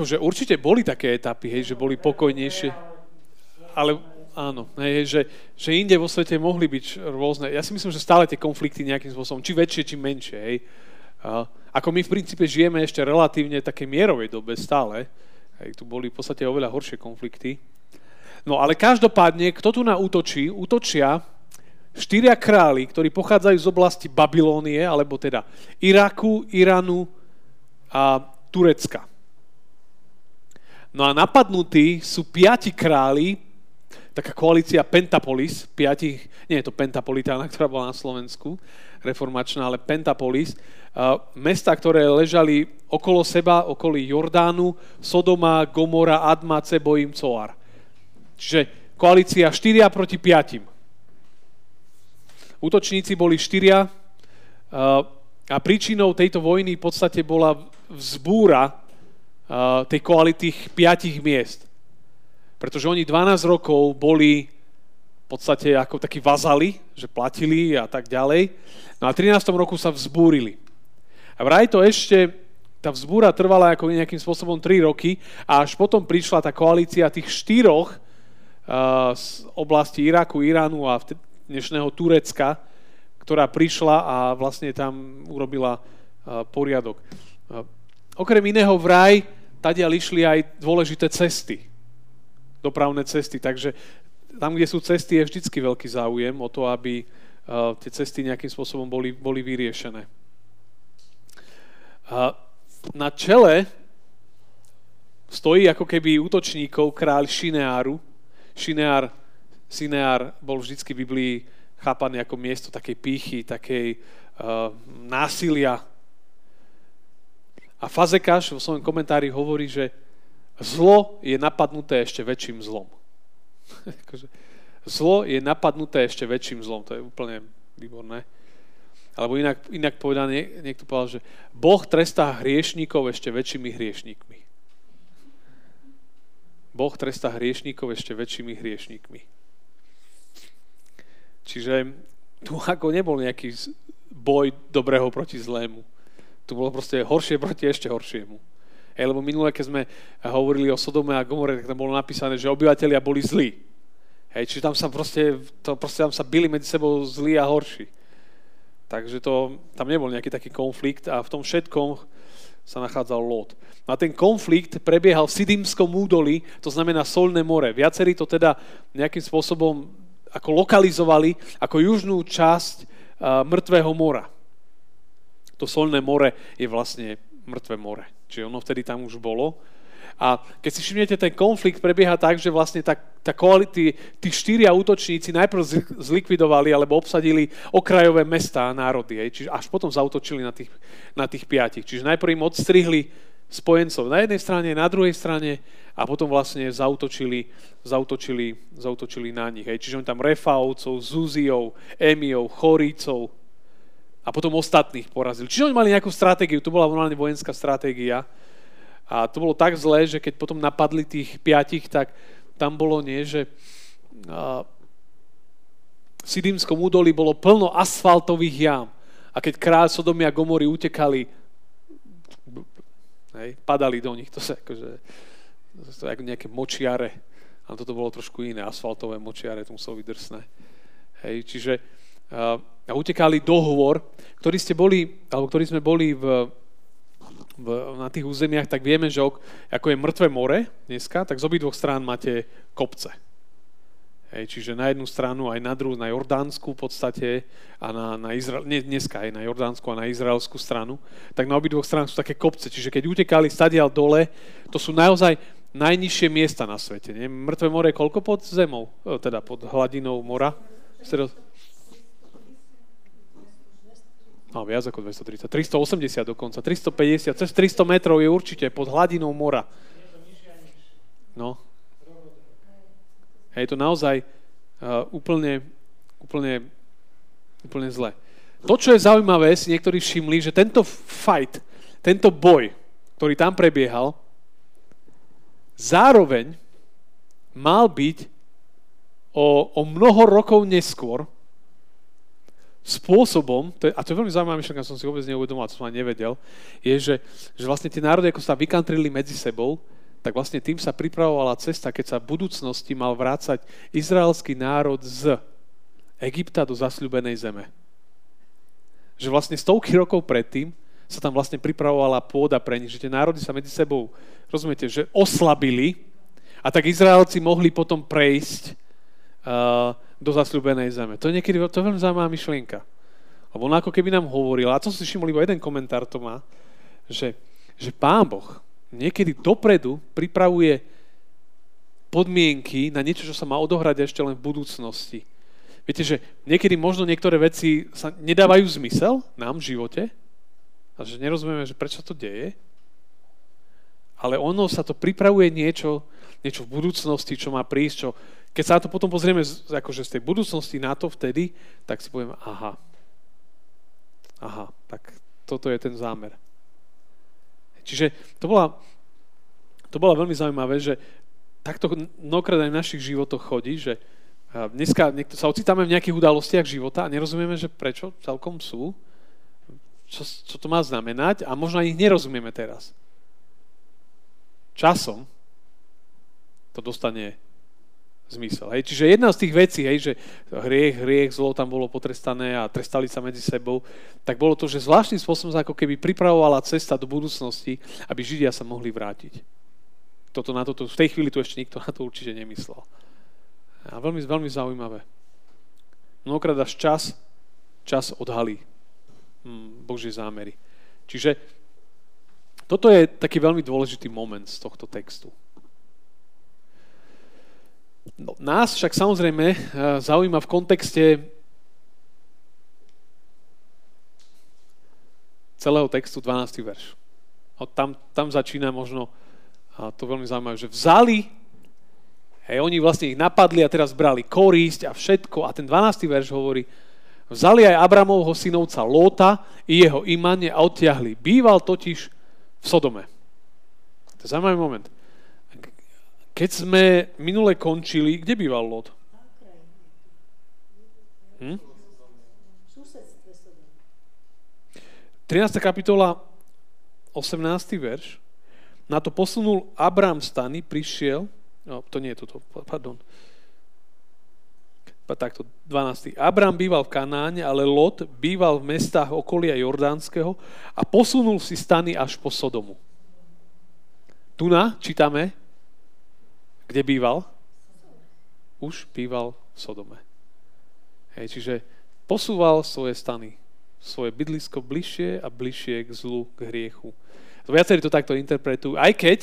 akože 0.00 0.16
určite 0.16 0.56
boli 0.56 0.80
také 0.80 1.12
etapy, 1.12 1.52
hej, 1.52 1.72
že 1.72 1.74
boli 1.76 2.00
pokojnejšie, 2.00 2.72
ale 3.76 4.00
áno, 4.34 4.70
hej, 4.78 5.06
že, 5.06 5.20
že 5.56 5.76
inde 5.76 5.96
vo 5.98 6.06
svete 6.06 6.38
mohli 6.38 6.66
byť 6.66 7.02
rôzne, 7.10 7.50
ja 7.50 7.62
si 7.62 7.74
myslím, 7.74 7.90
že 7.90 8.02
stále 8.02 8.26
tie 8.26 8.38
konflikty 8.38 8.86
nejakým 8.86 9.10
spôsobom, 9.10 9.42
či 9.42 9.52
väčšie, 9.54 9.82
či 9.82 9.96
menšie, 9.98 10.38
hej. 10.38 10.56
Ako 11.70 11.92
my 11.92 12.00
v 12.00 12.12
princípe 12.16 12.48
žijeme 12.48 12.80
ešte 12.80 13.04
relatívne 13.04 13.60
také 13.60 13.84
mierovej 13.84 14.32
dobe 14.32 14.56
stále, 14.56 15.06
hej, 15.60 15.76
tu 15.76 15.84
boli 15.84 16.08
v 16.08 16.16
podstate 16.16 16.42
oveľa 16.48 16.72
horšie 16.72 16.96
konflikty. 16.96 17.60
No 18.48 18.56
ale 18.56 18.72
každopádne, 18.72 19.52
kto 19.52 19.68
tu 19.68 19.80
na 19.84 20.00
útočí? 20.00 20.48
Útočia 20.48 21.20
štyria 21.92 22.32
králi, 22.38 22.88
ktorí 22.88 23.12
pochádzajú 23.12 23.58
z 23.60 23.68
oblasti 23.68 24.06
Babilónie, 24.08 24.80
alebo 24.80 25.20
teda 25.20 25.44
Iraku, 25.82 26.48
Iránu 26.48 27.04
a 27.92 28.22
Turecka. 28.48 29.04
No 30.90 31.06
a 31.06 31.14
napadnutí 31.14 32.00
sú 32.00 32.26
piati 32.26 32.72
králi, 32.74 33.49
taká 34.14 34.32
koalícia 34.34 34.82
Pentapolis, 34.82 35.66
piatich, 35.74 36.26
nie 36.50 36.58
je 36.58 36.66
to 36.66 36.74
Pentapolitána, 36.74 37.46
ktorá 37.50 37.70
bola 37.70 37.90
na 37.90 37.96
Slovensku, 37.96 38.58
reformačná, 39.00 39.64
ale 39.64 39.78
Pentapolis, 39.80 40.58
mesta, 41.38 41.70
ktoré 41.70 42.04
ležali 42.10 42.66
okolo 42.90 43.22
seba, 43.22 43.62
okolí 43.70 44.10
Jordánu, 44.10 44.74
Sodoma, 44.98 45.62
Gomora, 45.64 46.26
Adma, 46.26 46.58
Ceboim, 46.60 47.14
Coar. 47.14 47.54
Čiže 48.34 48.92
koalícia 48.98 49.46
4 49.46 49.86
proti 49.88 50.18
5. 50.18 50.60
Útočníci 52.60 53.14
boli 53.14 53.38
4 53.38 53.88
a 55.50 55.56
príčinou 55.62 56.12
tejto 56.12 56.42
vojny 56.42 56.74
v 56.76 56.82
podstate 56.82 57.22
bola 57.22 57.54
vzbúra 57.88 58.74
tej 59.86 60.00
koalitých 60.02 60.74
piatich 60.74 61.22
miest. 61.22 61.69
Pretože 62.60 62.92
oni 62.92 63.08
12 63.08 63.40
rokov 63.48 63.96
boli 63.96 64.52
v 65.24 65.26
podstate 65.26 65.72
ako 65.72 65.96
takí 65.96 66.20
vazali, 66.20 66.76
že 66.92 67.08
platili 67.08 67.72
a 67.72 67.88
tak 67.88 68.04
ďalej. 68.04 68.52
No 69.00 69.08
a 69.08 69.16
v 69.16 69.32
13. 69.32 69.40
roku 69.56 69.80
sa 69.80 69.88
vzbúrili. 69.88 70.60
A 71.38 71.40
vraj 71.40 71.64
to 71.64 71.80
ešte, 71.80 72.28
tá 72.84 72.92
vzbúra 72.92 73.32
trvala 73.32 73.72
ako 73.72 73.88
nejakým 73.88 74.20
spôsobom 74.20 74.60
3 74.60 74.84
roky 74.84 75.16
a 75.48 75.64
až 75.64 75.72
potom 75.72 76.04
prišla 76.04 76.44
tá 76.44 76.52
koalícia 76.52 77.08
tých 77.08 77.32
štyroch 77.32 77.96
uh, 77.96 79.16
z 79.16 79.48
oblasti 79.56 80.04
Iraku, 80.04 80.44
Iránu 80.44 80.84
a 80.84 81.00
dnešného 81.48 81.88
Turecka, 81.96 82.60
ktorá 83.24 83.48
prišla 83.48 83.96
a 84.04 84.16
vlastne 84.36 84.68
tam 84.76 85.24
urobila 85.32 85.80
uh, 85.80 86.44
poriadok. 86.44 87.00
Uh, 87.48 87.64
okrem 88.20 88.52
iného 88.52 88.76
vraj 88.76 89.24
tadiaľ 89.64 89.96
išli 89.96 90.28
aj 90.28 90.60
dôležité 90.60 91.08
cesty, 91.08 91.69
dopravné 92.62 93.04
cesty, 93.04 93.40
takže 93.40 93.74
tam, 94.38 94.54
kde 94.54 94.66
sú 94.66 94.78
cesty, 94.80 95.16
je 95.18 95.26
vždycky 95.26 95.58
veľký 95.60 95.88
záujem 95.90 96.36
o 96.38 96.48
to, 96.48 96.68
aby 96.70 97.02
uh, 97.02 97.74
tie 97.82 97.90
cesty 97.90 98.22
nejakým 98.22 98.48
spôsobom 98.52 98.86
boli, 98.86 99.10
boli 99.10 99.42
vyriešené. 99.42 100.06
Uh, 102.06 102.30
na 102.94 103.10
čele 103.10 103.66
stojí 105.26 105.66
ako 105.66 105.84
keby 105.84 106.22
útočníkov 106.22 106.94
kráľ 106.94 107.26
Šineáru. 107.26 107.98
Šineár, 108.54 109.10
Sineár 109.66 110.34
bol 110.38 110.62
vždycky 110.62 110.94
v 110.94 111.02
Biblii 111.06 111.34
chápaný 111.80 112.22
ako 112.22 112.34
miesto 112.38 112.68
takej 112.70 112.96
pýchy, 112.98 113.38
takej 113.42 113.98
uh, 113.98 114.70
násilia, 115.06 115.82
a 117.80 117.88
Fazekáš 117.88 118.52
vo 118.52 118.60
svojom 118.60 118.84
komentári 118.84 119.32
hovorí, 119.32 119.64
že 119.64 119.88
zlo 120.60 121.18
je 121.24 121.36
napadnuté 121.40 122.04
ešte 122.04 122.22
väčším 122.22 122.62
zlom. 122.62 122.86
Akože 124.06 124.28
zlo 124.86 125.24
je 125.26 125.40
napadnuté 125.40 126.06
ešte 126.06 126.24
väčším 126.24 126.60
zlom. 126.64 126.84
To 126.86 126.96
je 126.96 127.02
úplne 127.02 127.42
výborné. 127.76 128.24
Alebo 129.18 129.36
inak, 129.36 129.66
inak 129.74 129.98
povedané, 129.98 130.62
niekto 130.62 130.86
povedal, 130.86 131.18
že 131.18 131.20
Boh 131.50 131.82
trestá 131.82 132.40
hriešníkov 132.40 133.10
ešte 133.10 133.28
väčšími 133.28 133.68
hriešníkmi. 133.74 134.38
Boh 136.70 136.94
trestá 136.94 137.34
hriešníkov 137.34 137.92
ešte 137.92 138.14
väčšími 138.14 138.54
hriešníkmi. 138.54 139.20
Čiže 141.42 141.90
tu 142.46 142.56
ako 142.56 142.94
nebol 142.94 143.18
nejaký 143.18 143.52
boj 144.14 144.54
dobrého 144.70 145.10
proti 145.10 145.36
zlému 145.36 145.82
to 146.50 146.58
bolo 146.58 146.74
proste 146.74 147.06
horšie 147.06 147.38
proti 147.38 147.70
ešte 147.70 147.86
horšiemu. 147.86 148.34
Hej, 148.94 149.06
lebo 149.10 149.20
minule, 149.24 149.54
keď 149.54 149.64
sme 149.66 149.82
hovorili 150.22 150.68
o 150.70 150.78
Sodome 150.78 151.16
a 151.16 151.26
Gomore, 151.26 151.60
tak 151.60 151.70
tam 151.70 151.78
bolo 151.78 151.94
napísané, 151.94 152.38
že 152.38 152.50
obyvateľia 152.50 153.00
boli 153.02 153.22
zlí. 153.22 153.56
Hej, 154.30 154.50
čiže 154.50 154.64
tam 154.66 154.74
sa 154.76 154.86
proste, 154.86 155.42
to 155.62 155.74
proste 155.74 156.06
tam 156.06 156.12
sa 156.14 156.22
byli 156.22 156.46
medzi 156.46 156.70
sebou 156.70 157.02
zlí 157.06 157.34
a 157.38 157.46
horší. 157.46 157.90
Takže 158.90 159.22
to, 159.22 159.58
tam 159.78 159.86
nebol 159.86 160.10
nejaký 160.10 160.30
taký 160.30 160.50
konflikt 160.50 161.06
a 161.06 161.22
v 161.22 161.30
tom 161.30 161.42
všetkom 161.42 161.98
sa 162.66 162.78
nachádzal 162.82 163.18
Lot. 163.18 163.54
No 163.86 163.94
a 163.94 163.98
ten 163.98 164.14
konflikt 164.14 164.78
prebiehal 164.82 165.26
v 165.26 165.34
Sidimskom 165.34 165.90
údolí, 165.90 166.42
to 166.62 166.70
znamená 166.70 167.02
Solné 167.02 167.42
more. 167.42 167.74
Viacerí 167.74 168.14
to 168.14 168.26
teda 168.26 168.54
nejakým 168.94 169.22
spôsobom 169.22 169.90
ako 170.30 170.50
lokalizovali 170.62 171.34
ako 171.58 171.76
južnú 171.82 172.22
časť 172.22 172.86
uh, 173.18 173.42
Mŕtvého 173.42 173.90
mora 173.90 174.30
to 175.60 175.68
solné 175.68 176.00
more 176.00 176.32
je 176.56 176.64
vlastne 176.64 177.20
mŕtve 177.44 177.76
more. 177.76 178.08
Čiže 178.30 178.46
ono 178.46 178.62
vtedy 178.62 178.86
tam 178.86 179.02
už 179.02 179.18
bolo. 179.18 179.58
A 180.20 180.36
keď 180.60 180.70
si 180.70 180.80
všimnete, 180.84 181.16
ten 181.16 181.32
konflikt 181.32 181.80
prebieha 181.80 182.12
tak, 182.20 182.36
že 182.36 182.52
vlastne 182.52 182.84
tá, 182.84 182.92
tá 183.24 183.32
tí, 183.72 183.96
tí 184.20 184.28
štyria 184.28 184.68
útočníci 184.68 185.32
najprv 185.32 185.64
zlikvidovali 185.96 186.76
alebo 186.76 187.00
obsadili 187.00 187.48
okrajové 187.72 188.20
mesta 188.28 188.68
a 188.68 188.76
národy, 188.76 189.16
hej, 189.16 189.30
čiže 189.32 189.48
až 189.48 189.72
potom 189.72 189.88
zautočili 189.88 190.44
na 190.44 190.52
tých, 190.52 190.68
na 191.16 191.24
tých 191.24 191.48
piatich. 191.48 191.88
Čiže 191.88 192.04
najprv 192.04 192.36
im 192.36 192.44
odstrihli 192.44 193.00
spojencov 193.48 194.12
na 194.12 194.20
jednej 194.20 194.40
strane, 194.44 194.68
na 194.76 194.86
druhej 194.92 195.16
strane 195.16 195.58
a 195.96 196.04
potom 196.04 196.28
vlastne 196.30 196.68
zautočili, 196.68 197.50
zautočili, 197.82 198.54
zautočili 198.76 199.32
na 199.32 199.48
nich. 199.48 199.66
Hej. 199.66 199.80
Čiže 199.82 199.96
oni 200.00 200.06
tam 200.06 200.20
Refaovcov, 200.20 201.00
Zuziov, 201.00 201.74
Emiov, 201.96 202.52
Chorícov, 202.60 203.39
a 204.20 204.28
potom 204.28 204.52
ostatných 204.56 205.08
porazili. 205.08 205.48
Čiže 205.48 205.72
oni 205.72 205.76
mali 205.76 205.92
nejakú 205.92 206.12
stratégiu, 206.12 206.60
to 206.60 206.72
bola 206.72 206.88
normálne 206.88 207.16
vojenská 207.16 207.56
stratégia. 207.56 208.28
A 209.10 209.26
to 209.26 209.42
bolo 209.42 209.56
tak 209.56 209.74
zlé, 209.74 210.06
že 210.06 210.22
keď 210.22 210.38
potom 210.38 210.60
napadli 210.60 211.02
tých 211.02 211.40
piatich, 211.42 211.90
tak 211.90 212.14
tam 212.54 212.76
bolo 212.76 213.00
nie, 213.00 213.24
že 213.24 213.48
v 216.20 216.28
Sidímskom 216.28 216.76
údolí 216.76 217.10
bolo 217.16 217.32
plno 217.32 217.72
asfaltových 217.72 218.56
jam. 218.60 218.86
A 219.32 219.40
keď 219.40 219.56
kráľ 219.56 219.88
Sodomy 219.88 220.28
a 220.28 220.34
Gomory 220.34 220.68
utekali, 220.68 221.24
hej, 223.40 223.50
padali 223.64 224.02
do 224.04 224.12
nich. 224.12 224.28
To 224.30 224.38
sa 224.42 224.54
akože, 224.58 224.88
to 225.96 226.04
ako 226.04 226.22
nejaké 226.22 226.46
močiare. 226.52 227.24
A 227.70 227.78
toto 227.78 227.94
bolo 227.94 228.10
trošku 228.12 228.42
iné, 228.42 228.60
asfaltové 228.60 229.16
močiare, 229.16 229.64
to 229.64 229.74
muselo 229.74 229.96
byť 229.96 230.06
drsné. 230.06 230.42
Hej, 231.24 231.36
čiže 231.46 231.72
a 232.30 232.92
utekali 232.94 233.42
dohovor, 233.42 234.02
ktorý 234.38 234.56
ste 234.58 234.74
boli, 234.74 235.26
alebo 235.30 235.46
ktorý 235.50 235.64
sme 235.66 235.82
boli 235.82 236.14
v, 236.14 236.48
v, 237.58 237.66
na 237.98 238.08
tých 238.10 238.26
územiach, 238.26 238.70
tak 238.70 238.82
vieme, 238.82 239.10
že 239.10 239.20
ako 239.70 239.86
je 239.90 239.96
mŕtve 239.98 240.26
more 240.30 240.66
dneska, 240.86 241.26
tak 241.26 241.38
z 241.38 241.46
obidvoch 241.46 241.74
strán 241.74 242.02
máte 242.02 242.46
kopce. 242.74 243.10
Hej, 244.30 244.46
čiže 244.46 244.78
na 244.78 244.94
jednu 244.94 245.10
stranu 245.10 245.50
aj 245.50 245.58
na 245.58 245.74
druhú, 245.74 245.98
na 245.98 246.06
Jordánsku 246.06 246.70
v 246.70 246.80
podstate 246.86 247.28
a 247.82 247.90
na, 247.90 248.14
na 248.14 248.30
Izrael, 248.38 248.62
nie, 248.62 248.78
dneska 248.78 249.26
aj 249.26 249.34
na 249.34 249.42
Jordánsku 249.42 249.82
a 249.90 249.98
na 249.98 250.06
izraelskú 250.06 250.54
stranu, 250.54 251.02
tak 251.34 251.50
na 251.50 251.58
obidvoch 251.58 251.82
stranách 251.82 252.14
sú 252.14 252.22
také 252.22 252.38
kopce. 252.38 252.70
Čiže 252.70 252.94
keď 252.94 253.10
utekali 253.10 253.50
stadial 253.50 253.90
dole, 253.90 254.30
to 254.70 254.78
sú 254.78 254.94
naozaj 254.94 255.34
najnižšie 255.74 256.30
miesta 256.30 256.62
na 256.62 256.78
svete. 256.78 257.10
Nie? 257.10 257.26
Mŕtve 257.26 257.74
more 257.74 257.90
je 257.90 257.98
koľko 257.98 258.22
pod 258.22 258.46
zemou? 258.46 258.94
Teda 259.18 259.42
pod 259.42 259.66
hladinou 259.66 260.22
mora? 260.22 260.54
No, 264.50 264.66
viac 264.66 264.82
ako 264.82 265.06
230. 265.06 265.46
380 265.46 266.26
dokonca. 266.26 266.58
350, 266.58 267.38
cez 267.38 267.50
300 267.54 267.86
metrov 267.86 268.18
je 268.18 268.26
určite 268.26 268.66
pod 268.74 268.90
hladinou 268.90 269.30
mora. 269.30 269.62
No. 271.38 271.54
Hej, 273.54 273.70
to 273.70 273.76
naozaj 273.78 274.22
uh, 274.22 275.06
úplne, 275.14 275.62
úplne, 276.18 276.66
úplne 277.62 277.88
zle. 277.94 278.10
To, 278.66 278.74
čo 278.76 278.92
je 278.92 279.06
zaujímavé, 279.06 279.54
si 279.54 279.72
niektorí 279.72 280.02
všimli, 280.02 280.42
že 280.42 280.52
tento 280.52 280.82
fight, 280.84 281.62
tento 282.04 282.28
boj, 282.28 282.74
ktorý 283.16 283.34
tam 283.38 283.54
prebiehal, 283.54 284.12
zároveň 285.78 286.58
mal 287.56 287.88
byť 287.88 288.28
o, 289.32 289.72
o 289.72 289.82
mnoho 289.86 290.28
rokov 290.28 290.66
neskôr, 290.68 291.24
spôsobom, 292.80 293.70
to 293.76 293.88
je, 293.88 293.92
a 293.92 294.00
to 294.00 294.12
je 294.12 294.18
veľmi 294.18 294.32
zaujímavá 294.32 294.56
myšlenka, 294.56 294.86
som 294.86 294.96
si 294.96 295.04
vôbec 295.04 295.24
neuvedomil, 295.28 295.62
a 295.64 295.68
som 295.68 295.84
ani 295.84 296.00
nevedel, 296.00 296.34
je, 296.80 296.96
že, 296.96 297.14
že 297.54 297.64
vlastne 297.68 297.92
tie 297.92 298.00
národy, 298.00 298.32
ako 298.32 298.40
sa 298.40 298.56
vykantrili 298.56 299.12
medzi 299.12 299.36
sebou, 299.36 299.76
tak 300.20 300.36
vlastne 300.36 300.60
tým 300.60 300.76
sa 300.76 300.92
pripravovala 300.92 301.60
cesta, 301.60 301.92
keď 301.92 302.04
sa 302.04 302.16
v 302.20 302.36
budúcnosti 302.36 302.92
mal 302.92 303.16
vrácať 303.16 303.64
izraelský 303.92 304.52
národ 304.52 305.00
z 305.00 305.36
Egypta 306.20 306.68
do 306.68 306.76
zasľubenej 306.76 307.40
zeme. 307.40 307.64
Že 309.16 309.32
vlastne 309.32 309.56
stovky 309.56 309.96
rokov 309.96 310.24
predtým 310.28 310.72
sa 311.08 311.24
tam 311.24 311.32
vlastne 311.32 311.56
pripravovala 311.56 312.20
pôda 312.20 312.60
pre 312.60 312.76
nich, 312.76 312.92
že 312.92 313.00
tie 313.00 313.12
národy 313.12 313.40
sa 313.40 313.56
medzi 313.56 313.72
sebou, 313.72 314.12
rozumiete, 314.52 314.88
že 314.88 315.08
oslabili 315.16 316.04
a 316.60 316.68
tak 316.68 316.84
Izraelci 316.84 317.40
mohli 317.40 317.72
potom 317.72 318.04
prejsť 318.04 318.76
uh, 319.48 319.96
do 320.20 320.30
zasľúbenej 320.30 320.92
zeme. 320.92 321.16
To 321.16 321.32
je 321.32 321.36
niekedy 321.40 321.56
to 321.56 321.80
je 321.80 321.86
veľmi 321.88 321.98
zaujímavá 321.98 322.28
myšlienka. 322.28 322.84
Lebo 323.50 323.66
on 323.66 323.74
ako 323.74 323.90
keby 323.90 324.14
nám 324.14 324.30
hovorila, 324.30 324.76
a 324.76 324.82
to 324.82 324.92
si 324.92 325.02
všimol 325.02 325.32
iba 325.32 325.42
jeden 325.42 325.58
komentár 325.58 326.06
to 326.06 326.22
má, 326.22 326.38
že, 327.10 327.34
že 327.74 327.90
Pán 327.90 328.28
Boh 328.28 328.46
niekedy 328.94 329.34
dopredu 329.34 329.98
pripravuje 330.14 330.84
podmienky 332.10 332.90
na 332.90 333.02
niečo, 333.02 333.26
čo 333.26 333.34
sa 333.34 333.48
má 333.48 333.58
odohrať 333.58 334.06
ešte 334.06 334.20
len 334.22 334.34
v 334.34 334.44
budúcnosti. 334.44 335.26
Viete, 335.86 336.02
že 336.06 336.16
niekedy 336.46 336.78
možno 336.78 337.02
niektoré 337.08 337.38
veci 337.40 337.90
sa 337.96 338.14
nedávajú 338.14 338.62
zmysel 338.66 339.24
nám 339.34 339.58
v 339.58 339.74
živote 339.74 340.02
a 340.94 341.00
že 341.02 341.18
nerozumieme, 341.18 341.66
že 341.66 341.74
prečo 341.74 342.04
to 342.04 342.12
deje, 342.12 342.54
ale 344.20 344.36
ono 344.36 344.68
sa 344.68 344.84
to 344.84 344.92
pripravuje 344.92 345.48
niečo, 345.48 346.04
niečo 346.44 346.68
v 346.68 346.76
budúcnosti, 346.76 347.40
čo 347.40 347.48
má 347.48 347.64
prísť, 347.64 347.96
čo, 347.96 348.08
keď 348.50 348.64
sa 348.66 348.82
to 348.82 348.90
potom 348.90 349.06
pozrieme 349.06 349.46
z, 349.46 349.70
akože 349.70 350.02
z 350.02 350.18
tej 350.18 350.22
budúcnosti 350.26 350.82
na 350.82 350.94
to 350.98 351.06
vtedy, 351.06 351.54
tak 351.86 352.02
si 352.02 352.10
povieme, 352.10 352.34
aha, 352.42 352.74
aha, 354.42 354.66
tak 354.90 355.14
toto 355.46 355.70
je 355.70 355.78
ten 355.78 355.94
zámer. 355.94 356.34
Čiže 357.86 358.10
to 358.42 358.50
bola, 358.50 358.74
to 359.90 359.96
bola 360.02 360.18
veľmi 360.18 360.34
zaujímavé, 360.34 360.82
že 360.82 360.98
takto 361.62 361.90
mnohokrát 362.18 362.62
aj 362.66 362.70
v 362.70 362.78
našich 362.78 363.02
životoch 363.02 363.42
chodí, 363.42 363.78
že 363.78 363.98
dneska 364.50 365.14
niekto, 365.14 365.38
sa 365.38 365.46
ocitáme 365.46 365.86
v 365.86 365.94
nejakých 365.94 366.18
udalostiach 366.18 366.66
života 366.66 367.06
a 367.06 367.12
nerozumieme, 367.12 367.54
že 367.54 367.70
prečo 367.70 368.10
celkom 368.22 368.58
sú, 368.58 368.90
čo, 370.10 370.26
čo 370.26 370.56
to 370.58 370.66
má 370.66 370.82
znamenať 370.82 371.46
a 371.46 371.54
možno 371.54 371.86
ich 371.86 371.94
nerozumieme 371.94 372.50
teraz. 372.50 372.90
Časom 374.74 375.22
to 376.74 376.82
dostane 376.82 377.38
zmysel. 378.30 378.70
Hej. 378.70 378.86
Čiže 378.86 379.10
jedna 379.18 379.34
z 379.34 379.40
tých 379.42 379.52
vecí, 379.52 379.82
hej, 379.82 379.98
že 379.98 380.12
hriech, 380.54 381.02
hriech, 381.02 381.30
zlo 381.34 381.50
tam 381.50 381.66
bolo 381.66 381.90
potrestané 381.90 382.54
a 382.54 382.70
trestali 382.70 383.10
sa 383.10 383.18
medzi 383.18 383.42
sebou, 383.42 383.82
tak 384.22 384.38
bolo 384.38 384.54
to, 384.54 384.70
že 384.70 384.86
zvláštnym 384.86 385.18
spôsobom 385.18 385.50
sa 385.50 385.66
ako 385.66 385.74
keby 385.74 385.98
pripravovala 385.98 386.62
cesta 386.62 386.94
do 386.94 387.10
budúcnosti, 387.10 387.82
aby 388.06 388.20
Židia 388.22 388.54
sa 388.54 388.62
mohli 388.62 388.94
vrátiť. 388.94 389.42
Toto 390.30 390.54
na 390.54 390.62
toto, 390.62 390.86
v 390.86 390.94
tej 390.94 391.10
chvíli 391.10 391.34
tu 391.34 391.42
ešte 391.42 391.58
nikto 391.58 391.82
na 391.82 391.90
to 391.90 392.06
určite 392.06 392.30
nemyslel. 392.30 392.78
A 393.90 393.98
veľmi, 393.98 394.22
veľmi 394.22 394.46
zaujímavé. 394.46 395.02
Mnohokrát 396.22 396.54
až 396.62 396.78
čas, 396.78 397.02
čas 397.82 398.14
odhalí 398.14 398.62
hm, 399.42 399.82
Božie 399.90 400.14
zámery. 400.14 400.54
Čiže 401.10 401.34
toto 402.70 402.86
je 402.86 403.10
taký 403.10 403.42
veľmi 403.42 403.66
dôležitý 403.66 404.06
moment 404.06 404.46
z 404.46 404.62
tohto 404.62 404.86
textu. 404.86 405.34
No, 408.18 408.34
nás 408.40 408.74
však 408.74 408.94
samozrejme 408.94 409.46
eh, 409.52 409.58
zaujíma 410.00 410.40
v 410.40 410.50
kontexte 410.50 411.02
celého 415.60 415.88
textu 415.92 416.24
12. 416.24 416.64
verš. 416.64 416.96
Tam, 417.76 417.92
tam 418.16 418.32
začína 418.32 418.72
možno, 418.72 419.12
a 419.76 419.92
to 419.92 420.08
veľmi 420.08 420.24
zaujímavé, 420.24 420.56
že 420.56 420.72
vzali 420.72 421.28
Hej, 422.50 422.66
oni 422.66 422.82
vlastne 422.82 423.14
ich 423.14 423.18
napadli 423.20 423.62
a 423.62 423.70
teraz 423.70 423.94
brali 423.94 424.26
korísť 424.26 424.90
a 424.90 424.90
všetko. 424.90 425.46
A 425.46 425.54
ten 425.54 425.62
12. 425.62 426.10
verš 426.10 426.34
hovorí, 426.34 426.66
vzali 427.30 427.62
aj 427.62 427.78
Abramovho 427.78 428.34
synovca 428.34 428.82
Lóta 428.82 429.46
i 429.70 429.86
jeho 429.86 430.02
imanie 430.02 430.50
a 430.50 430.58
odtiahli. 430.58 431.14
Býval 431.14 431.62
totiž 431.62 432.10
v 432.58 432.66
Sodome. 432.66 433.06
To 434.18 434.26
je 434.26 434.34
zaujímavý 434.34 434.58
moment. 434.58 434.82
Keď 436.40 436.50
sme 436.64 437.12
minule 437.20 437.52
končili, 437.52 438.16
kde 438.16 438.32
býval 438.32 438.64
Lot? 438.64 438.88
Hm? 441.44 441.60
13. 445.28 445.60
kapitola, 445.60 446.16
18. 447.12 447.76
verš. 447.76 448.16
Na 448.88 449.04
to 449.04 449.12
posunul 449.12 449.68
Abram 449.76 450.18
stany, 450.24 450.64
prišiel 450.64 451.28
No, 451.70 451.84
to 451.86 452.00
nie 452.00 452.16
je 452.16 452.24
toto, 452.24 452.40
pardon. 452.64 452.96
Takto, 455.10 455.42
12. 455.66 456.14
Abram 456.14 456.54
býval 456.54 456.86
v 456.86 456.94
Kanáne, 456.94 457.42
ale 457.42 457.66
Lot 457.66 458.06
býval 458.22 458.62
v 458.62 458.78
mestách 458.78 459.10
okolia 459.10 459.58
Jordánskeho 459.58 460.38
a 460.70 460.82
posunul 460.86 461.42
si 461.42 461.58
stany 461.58 461.98
až 461.98 462.14
po 462.14 462.30
Sodomu. 462.30 462.78
Tu 464.38 464.46
na 464.46 464.78
čítame, 464.78 465.34
kde 466.70 466.86
býval? 466.86 467.26
Už 468.62 468.86
býval 468.94 469.34
v 469.34 469.58
Sodome. 469.58 469.98
Hej, 471.18 471.34
čiže 471.34 471.54
posúval 472.06 472.62
svoje 472.62 472.94
stany, 472.94 473.34
svoje 473.82 474.14
bydlisko 474.14 474.62
bližšie 474.62 475.18
a 475.18 475.26
bližšie 475.26 475.82
k 475.82 475.90
zlu, 475.90 476.30
k 476.38 476.46
hriechu. 476.46 476.94
Viacerí 477.50 477.82
to 477.82 477.90
takto 477.90 478.14
interpretujú, 478.14 478.78
aj 478.78 478.94
keď 478.94 479.18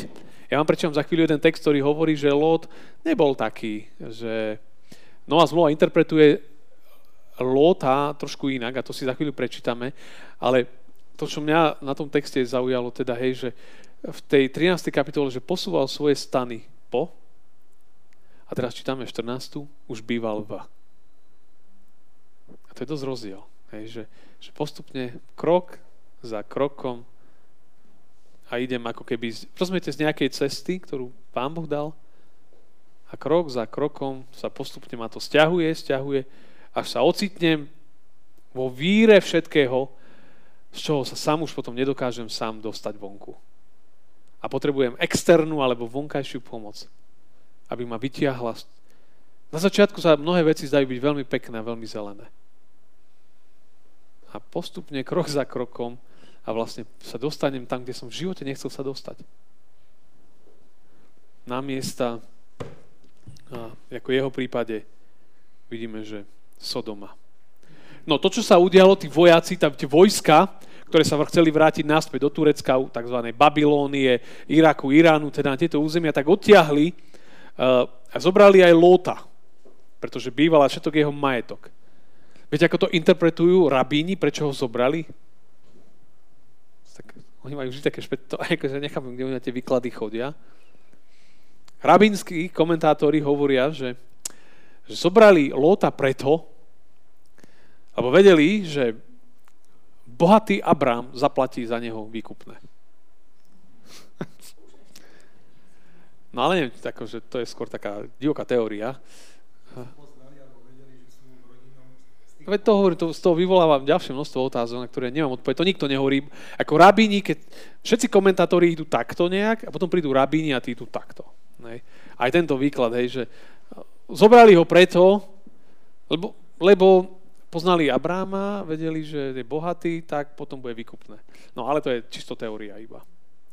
ja 0.52 0.60
vám 0.60 0.68
prečítam 0.68 0.96
za 0.96 1.04
chvíľu 1.04 1.28
jeden 1.28 1.40
text, 1.40 1.64
ktorý 1.64 1.80
hovorí, 1.80 2.20
že 2.20 2.32
Lot 2.32 2.68
nebol 3.08 3.32
taký, 3.36 3.88
že 3.96 4.60
Nová 5.24 5.48
zmluva 5.48 5.72
interpretuje 5.72 6.40
Lota 7.40 8.16
trošku 8.16 8.52
inak, 8.52 8.80
a 8.80 8.84
to 8.84 8.92
si 8.92 9.08
za 9.08 9.16
chvíľu 9.16 9.32
prečítame, 9.32 9.96
ale 10.40 10.68
to, 11.16 11.28
čo 11.28 11.40
mňa 11.40 11.84
na 11.84 11.96
tom 11.96 12.12
texte 12.12 12.40
zaujalo, 12.44 12.92
teda 12.92 13.16
hej, 13.16 13.48
že 13.48 13.50
v 14.04 14.20
tej 14.28 14.44
13. 14.52 14.92
kapitole, 14.92 15.32
že 15.32 15.44
posúval 15.44 15.88
svoje 15.88 16.16
stany 16.16 16.64
po, 16.88 17.12
a 18.48 18.52
teraz 18.56 18.74
čítame 18.74 19.04
14. 19.04 19.68
už 19.92 20.00
býval 20.02 20.42
v. 20.48 20.64
A 22.50 22.70
to 22.72 22.80
je 22.84 22.88
dosť 22.88 23.04
rozdiel. 23.04 23.42
Hej, 23.76 23.84
že, 23.92 24.04
že 24.40 24.50
postupne 24.56 25.20
krok 25.36 25.76
za 26.24 26.40
krokom 26.42 27.04
a 28.48 28.64
idem 28.64 28.80
ako 28.88 29.04
keby, 29.04 29.36
rozumiete, 29.60 29.92
z 29.92 30.08
nejakej 30.08 30.32
cesty, 30.32 30.80
ktorú 30.80 31.12
Pán 31.36 31.52
Boh 31.52 31.68
dal 31.68 31.92
a 33.12 33.20
krok 33.20 33.52
za 33.52 33.68
krokom 33.68 34.24
sa 34.32 34.48
postupne 34.48 34.96
ma 34.96 35.12
to 35.12 35.20
stiahuje, 35.20 35.68
stiahuje, 35.76 36.24
až 36.72 36.88
sa 36.88 37.04
ocitnem 37.04 37.68
vo 38.56 38.72
víre 38.72 39.20
všetkého, 39.20 39.92
z 40.72 40.80
čoho 40.80 41.04
sa 41.04 41.20
sám 41.20 41.44
už 41.44 41.52
potom 41.52 41.76
nedokážem 41.76 42.28
sám 42.32 42.64
dostať 42.64 42.96
vonku. 42.96 43.36
A 44.40 44.46
potrebujem 44.48 44.96
externú 45.00 45.60
alebo 45.60 45.90
vonkajšiu 45.90 46.40
pomoc, 46.40 46.88
aby 47.68 47.84
ma 47.84 48.00
vytiahla. 48.00 48.56
Na 49.48 49.60
začiatku 49.60 50.00
sa 50.04 50.20
mnohé 50.20 50.44
veci 50.44 50.68
zdajú 50.68 50.88
byť 50.88 51.00
veľmi 51.00 51.24
pekné, 51.24 51.60
veľmi 51.64 51.88
zelené. 51.88 52.28
A 54.36 54.44
postupne, 54.44 55.00
krok 55.08 55.32
za 55.32 55.48
krokom, 55.48 55.96
a 56.48 56.50
vlastne 56.56 56.88
sa 57.04 57.20
dostanem 57.20 57.68
tam, 57.68 57.84
kde 57.84 57.92
som 57.92 58.08
v 58.08 58.24
živote 58.24 58.48
nechcel 58.48 58.72
sa 58.72 58.80
dostať. 58.80 59.20
Na 61.48 61.60
miesta, 61.60 62.20
a 63.52 63.72
ako 63.92 64.10
jeho 64.12 64.32
prípade, 64.32 64.84
vidíme, 65.72 66.04
že 66.04 66.24
Sodoma. 66.60 67.16
No 68.08 68.16
to, 68.16 68.32
čo 68.32 68.44
sa 68.44 68.56
udialo, 68.56 68.96
tí 68.96 69.12
vojaci, 69.12 69.60
tam 69.60 69.76
tie 69.76 69.88
vojska, 69.88 70.48
ktoré 70.88 71.04
sa 71.04 71.20
chceli 71.28 71.52
vrátiť 71.52 71.84
naspäť 71.84 72.24
do 72.24 72.32
Turecka, 72.32 72.80
tzv. 72.80 73.18
Babylónie, 73.36 74.24
Iraku, 74.48 74.96
Iránu, 74.96 75.28
teda 75.28 75.52
na 75.52 75.60
tieto 75.60 75.84
územia, 75.84 76.16
tak 76.16 76.28
odtiahli 76.28 76.96
a 77.58 78.16
zobrali 78.22 78.62
aj 78.62 78.74
Lóta, 78.78 79.18
pretože 79.98 80.30
bývala 80.30 80.70
všetok 80.70 80.94
jeho 80.94 81.14
majetok. 81.14 81.74
Viete, 82.48 82.64
ako 82.64 82.88
to 82.88 82.94
interpretujú 82.96 83.68
rabíni, 83.68 84.16
prečo 84.16 84.48
ho 84.48 84.54
zobrali? 84.56 85.04
Oni 87.48 87.56
majú 87.56 87.72
vždy 87.72 87.84
také 87.84 88.04
špet... 88.04 88.28
akože 88.60 88.84
nechápem, 88.84 89.16
kde 89.16 89.32
na 89.32 89.44
tie 89.44 89.56
výklady 89.56 89.88
chodia. 89.92 90.36
Rabinskí 91.80 92.52
komentátori 92.52 93.24
hovoria, 93.24 93.72
že, 93.72 93.96
že 94.84 94.96
zobrali 95.00 95.56
Lóta 95.56 95.88
preto, 95.88 96.44
lebo 97.96 98.12
vedeli, 98.12 98.68
že 98.68 98.94
bohatý 100.06 100.60
Abrám 100.60 101.10
zaplatí 101.16 101.64
za 101.64 101.80
neho 101.80 102.06
výkupné. 102.12 102.60
No 106.38 106.46
ale 106.46 106.62
neviem, 106.62 106.78
tako, 106.78 107.10
že 107.10 107.18
to 107.18 107.42
je 107.42 107.50
skôr 107.50 107.66
taká 107.66 108.06
divoká 108.22 108.46
teória. 108.46 108.94
Veď 112.48 112.62
to 112.64 112.72
hovorí, 112.78 112.96
to, 112.96 113.12
z 113.12 113.20
toho 113.20 113.36
vyvolávam 113.36 113.84
ďalšie 113.84 114.16
množstvo 114.16 114.40
otázok, 114.48 114.80
na 114.80 114.88
ktoré 114.88 115.12
nemám 115.12 115.36
odpoveď. 115.36 115.56
To 115.58 115.68
nikto 115.68 115.86
nehovorí. 115.90 116.24
Ako 116.56 116.80
rabíni, 116.80 117.20
keď 117.20 117.44
všetci 117.84 118.08
komentátori 118.08 118.72
idú 118.72 118.88
takto 118.88 119.28
nejak 119.28 119.68
a 119.68 119.74
potom 119.74 119.92
prídu 119.92 120.14
rabíni 120.16 120.56
a 120.56 120.64
tí 120.64 120.72
idú 120.78 120.88
takto. 120.88 121.28
Nej. 121.60 121.84
Aj 122.16 122.30
tento 122.32 122.56
výklad, 122.56 122.94
hej, 123.02 123.08
že 123.12 123.24
zobrali 124.08 124.56
ho 124.56 124.64
preto, 124.64 125.26
lebo, 126.08 126.38
lebo 126.62 127.20
poznali 127.52 127.92
Abráma, 127.92 128.64
vedeli, 128.64 129.04
že 129.04 129.36
je 129.36 129.44
bohatý, 129.44 130.06
tak 130.08 130.40
potom 130.40 130.62
bude 130.62 130.78
vykupné. 130.78 131.20
No 131.52 131.68
ale 131.68 131.84
to 131.84 131.92
je 131.92 132.06
čisto 132.08 132.38
teória 132.38 132.80
iba. 132.80 133.04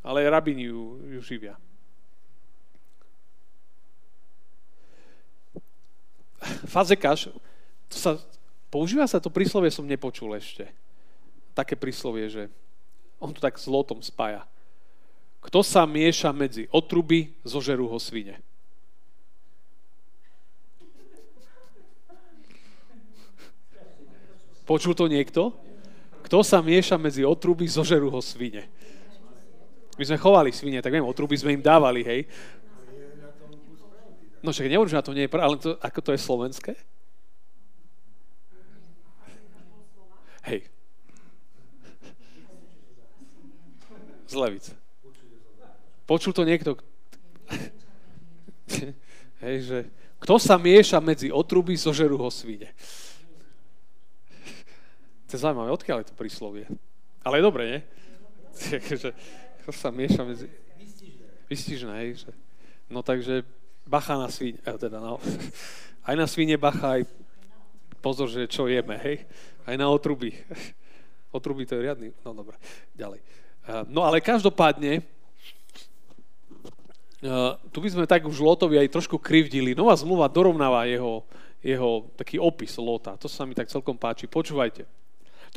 Ale 0.07 0.23
rabini 0.29 0.71
ju, 0.71 1.01
ju 1.17 1.21
živia. 1.25 1.59
Fazekaš, 6.69 7.33
to 7.89 7.97
sa, 7.97 8.11
používa 8.69 9.09
sa 9.09 9.21
to 9.21 9.33
príslovie, 9.33 9.73
som 9.73 9.87
nepočul 9.87 10.35
ešte. 10.37 10.69
Také 11.57 11.79
príslovie, 11.79 12.27
že 12.29 12.43
on 13.23 13.33
to 13.33 13.41
tak 13.41 13.57
zlotom 13.57 14.03
spája. 14.03 14.45
Kto 15.45 15.61
sa 15.61 15.85
mieša 15.85 16.33
medzi 16.33 16.69
otruby, 16.73 17.37
zožerú 17.45 17.89
ho 17.89 18.01
svine. 18.01 18.41
Počul 24.65 24.97
to 24.97 25.05
niekto? 25.05 25.53
Kto 26.25 26.41
sa 26.41 26.65
mieša 26.65 26.97
medzi 26.97 27.21
otruby, 27.21 27.69
zožerú 27.69 28.09
ho 28.09 28.21
svine. 28.25 28.65
My 30.01 30.05
sme 30.09 30.17
chovali 30.17 30.51
svine, 30.51 30.81
tak 30.81 30.97
viem, 30.97 31.05
otruby 31.05 31.37
sme 31.37 31.55
im 31.55 31.63
dávali, 31.63 32.01
hej. 32.01 32.21
No 34.45 34.53
však 34.53 34.69
nehovorím, 34.69 34.93
že 34.93 35.01
na 35.01 35.07
to 35.09 35.17
nie 35.17 35.25
je 35.25 35.33
pravda, 35.33 35.47
ale 35.49 35.57
to, 35.57 35.71
ako 35.81 36.01
to 36.05 36.11
je 36.13 36.21
slovenské? 36.21 36.73
Hej. 40.45 40.69
Z 44.29 44.35
Levice. 44.37 44.77
Počul 46.05 46.37
to 46.37 46.45
niekto? 46.45 46.77
Hej, 49.45 49.57
že 49.65 49.79
kto 50.21 50.37
sa 50.37 50.61
mieša 50.61 51.01
medzi 51.01 51.33
otruby, 51.33 51.73
zožerú 51.81 52.21
ho 52.21 52.29
svine. 52.29 52.69
To 55.29 55.33
je 55.33 55.41
zaujímavé, 55.41 55.73
odkiaľ 55.73 56.05
je 56.05 56.09
to 56.13 56.21
príslovie. 56.21 56.69
Ale 57.25 57.41
je 57.41 57.49
dobre, 57.49 57.63
nie? 57.65 57.81
Takže, 58.85 59.17
to 59.65 59.73
sa 59.73 59.89
mieša 59.89 60.21
medzi... 60.29 60.53
Vystižné, 61.49 61.93
hej. 62.05 62.29
Že... 62.29 62.31
No 62.93 63.01
takže 63.01 63.64
bacha 63.85 64.17
na 64.17 64.29
svine, 64.33 64.59
eh, 64.65 64.77
teda 64.77 64.99
no, 65.01 65.21
aj 66.09 66.15
na 66.17 66.27
svine 66.27 66.57
bacha, 66.57 67.01
aj 67.01 67.03
pozor, 68.01 68.29
že 68.29 68.49
čo 68.49 68.69
jeme, 68.69 68.97
hej. 69.01 69.25
Aj 69.65 69.77
na 69.81 69.89
otruby. 69.89 70.37
Otruby 71.35 71.65
to 71.65 71.75
je 71.75 71.85
riadný, 71.89 72.09
no 72.25 72.37
dobre, 72.37 72.57
ďalej. 72.97 73.21
Eh, 73.21 73.85
no 73.89 74.05
ale 74.05 74.21
každopádne, 74.25 75.05
Uh, 77.25 77.57
tu 77.73 77.81
by 77.81 77.89
sme 77.89 78.05
tak 78.05 78.29
už 78.29 78.37
Lotovi 78.37 78.77
aj 78.77 78.93
trošku 78.93 79.17
krivdili. 79.17 79.73
Nová 79.73 79.97
zmluva 79.97 80.29
dorovnáva 80.29 80.85
jeho, 80.85 81.25
jeho 81.65 82.05
taký 82.21 82.37
opis 82.37 82.77
Lota. 82.77 83.17
To 83.17 83.33
sa 83.33 83.49
mi 83.49 83.57
tak 83.57 83.73
celkom 83.73 83.97
páči. 83.97 84.29
Počúvajte. 84.29 84.85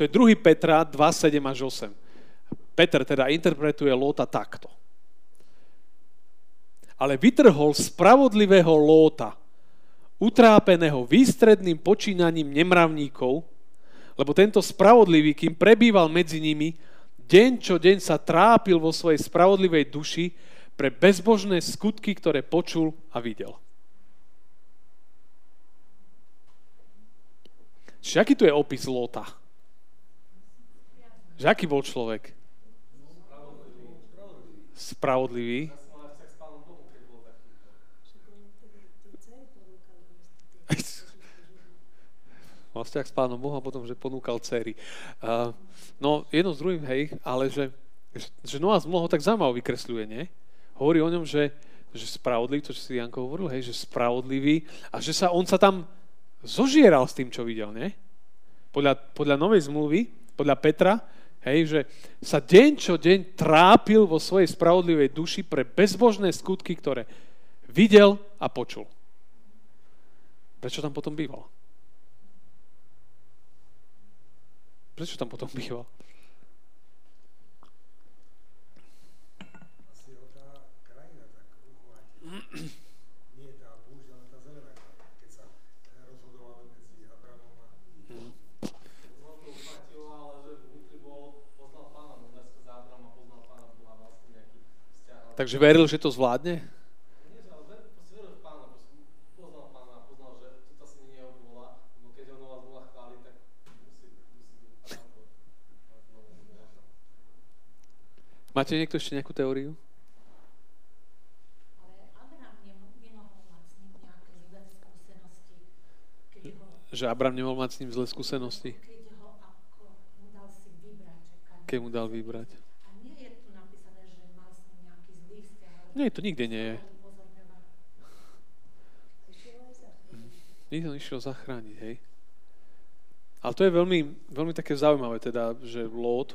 je 0.00 0.08
2. 0.08 0.32
Petra 0.40 0.80
2, 0.80 0.96
7 0.96 1.36
až 1.44 1.68
8. 1.68 1.92
Peter 2.72 3.04
teda 3.04 3.28
interpretuje 3.28 3.92
Lóta 3.92 4.24
takto. 4.24 4.72
Ale 6.98 7.14
vytrhol 7.14 7.72
spravodlivého 7.78 8.74
Lóta, 8.74 9.38
utrápeného 10.18 11.06
výstredným 11.06 11.78
počínaním 11.78 12.50
nemravníkov, 12.50 13.46
lebo 14.18 14.30
tento 14.34 14.58
spravodlivý, 14.58 15.30
kým 15.30 15.54
prebýval 15.54 16.10
medzi 16.10 16.42
nimi, 16.42 16.74
deň 17.22 17.50
čo 17.62 17.78
deň 17.78 18.02
sa 18.02 18.18
trápil 18.18 18.82
vo 18.82 18.90
svojej 18.90 19.22
spravodlivej 19.22 19.94
duši 19.94 20.34
pre 20.74 20.90
bezbožné 20.90 21.62
skutky, 21.62 22.18
ktoré 22.18 22.42
počul 22.42 22.90
a 23.14 23.22
videl. 23.22 23.54
Čiže 28.02 28.18
aký 28.22 28.34
tu 28.34 28.42
je 28.46 28.54
opis 28.54 28.86
Lóta? 28.90 29.26
Že 31.38 31.46
aký 31.46 31.64
bol 31.70 31.82
človek? 31.82 32.34
Spravodlivý. 34.74 35.70
Mal 42.78 42.86
vzťah 42.86 43.10
s 43.10 43.14
pánom 43.14 43.34
Bohom 43.34 43.58
a 43.58 43.66
potom, 43.66 43.82
že 43.82 43.98
ponúkal 43.98 44.38
cery. 44.38 44.78
Uh, 45.18 45.50
no, 45.98 46.22
jedno 46.30 46.54
s 46.54 46.62
druhým, 46.62 46.86
hej, 46.86 47.10
ale 47.26 47.50
že, 47.50 47.74
že 48.46 48.62
Noá 48.62 48.78
zmluva 48.78 49.02
ho 49.02 49.10
tak 49.10 49.18
zaujímavo 49.18 49.58
vykresľuje, 49.58 50.06
nie? 50.06 50.30
Hovorí 50.78 51.02
o 51.02 51.10
ňom, 51.10 51.26
že, 51.26 51.50
že 51.90 52.06
spravodlivý, 52.06 52.62
to, 52.62 52.70
čo 52.70 52.78
si 52.78 53.02
Janko 53.02 53.26
hovoril, 53.26 53.50
hej, 53.50 53.66
že 53.66 53.82
spravodlivý 53.82 54.62
a 54.94 55.02
že 55.02 55.10
sa, 55.10 55.34
on 55.34 55.42
sa 55.42 55.58
tam 55.58 55.90
zožieral 56.46 57.02
s 57.10 57.18
tým, 57.18 57.34
čo 57.34 57.42
videl, 57.42 57.74
nie? 57.74 57.90
Podľa, 58.70 58.94
podľa 59.10 59.34
novej 59.34 59.66
zmluvy, 59.66 60.06
podľa 60.38 60.56
Petra, 60.62 60.94
Hej, 61.38 61.70
že 61.70 61.80
sa 62.18 62.42
deň 62.42 62.70
čo 62.74 62.98
deň 62.98 63.38
trápil 63.38 64.10
vo 64.10 64.18
svojej 64.18 64.50
spravodlivej 64.50 65.14
duši 65.14 65.46
pre 65.46 65.62
bezbožné 65.62 66.34
skutky, 66.34 66.74
ktoré 66.74 67.06
videl 67.70 68.18
a 68.42 68.50
počul. 68.50 68.90
Prečo 70.58 70.82
tam 70.82 70.90
potom 70.90 71.14
býval? 71.14 71.46
Prečo 74.98 75.14
tam 75.14 75.30
potom 75.30 75.46
býval? 75.54 75.86
Asi 79.86 80.10
ho 80.10 80.26
tá 80.34 80.66
krajina 80.82 81.22
tak 81.30 81.46
Takže 95.38 95.58
veril, 95.62 95.86
že 95.86 96.02
to 96.02 96.10
zvládne? 96.10 96.77
Máte 108.58 108.74
niekto 108.74 108.98
ešte 108.98 109.14
nejakú 109.14 109.30
teóriu? 109.30 109.70
Že 116.90 117.06
Abram 117.06 117.38
nemohol 117.38 117.54
mať 117.54 117.70
s 117.70 117.78
ním 117.78 117.94
zlé 117.94 118.10
skúsenosti? 118.10 118.74
Keď 121.70 121.78
mu 121.78 121.86
dal 121.86 122.10
vybrať. 122.10 122.50
Nie, 125.94 126.10
to 126.10 126.18
nikde 126.18 126.50
nie 126.50 126.64
je. 126.74 126.76
Nikto 130.74 130.98
išiel 130.98 131.22
zachrániť, 131.22 131.76
hej. 131.78 132.02
Ale 133.38 133.54
to 133.54 133.62
je 133.62 133.70
veľmi, 133.70 133.98
veľmi 134.34 134.50
také 134.50 134.74
zaujímavé, 134.74 135.22
teda, 135.22 135.54
že 135.62 135.86
Lót 135.86 136.34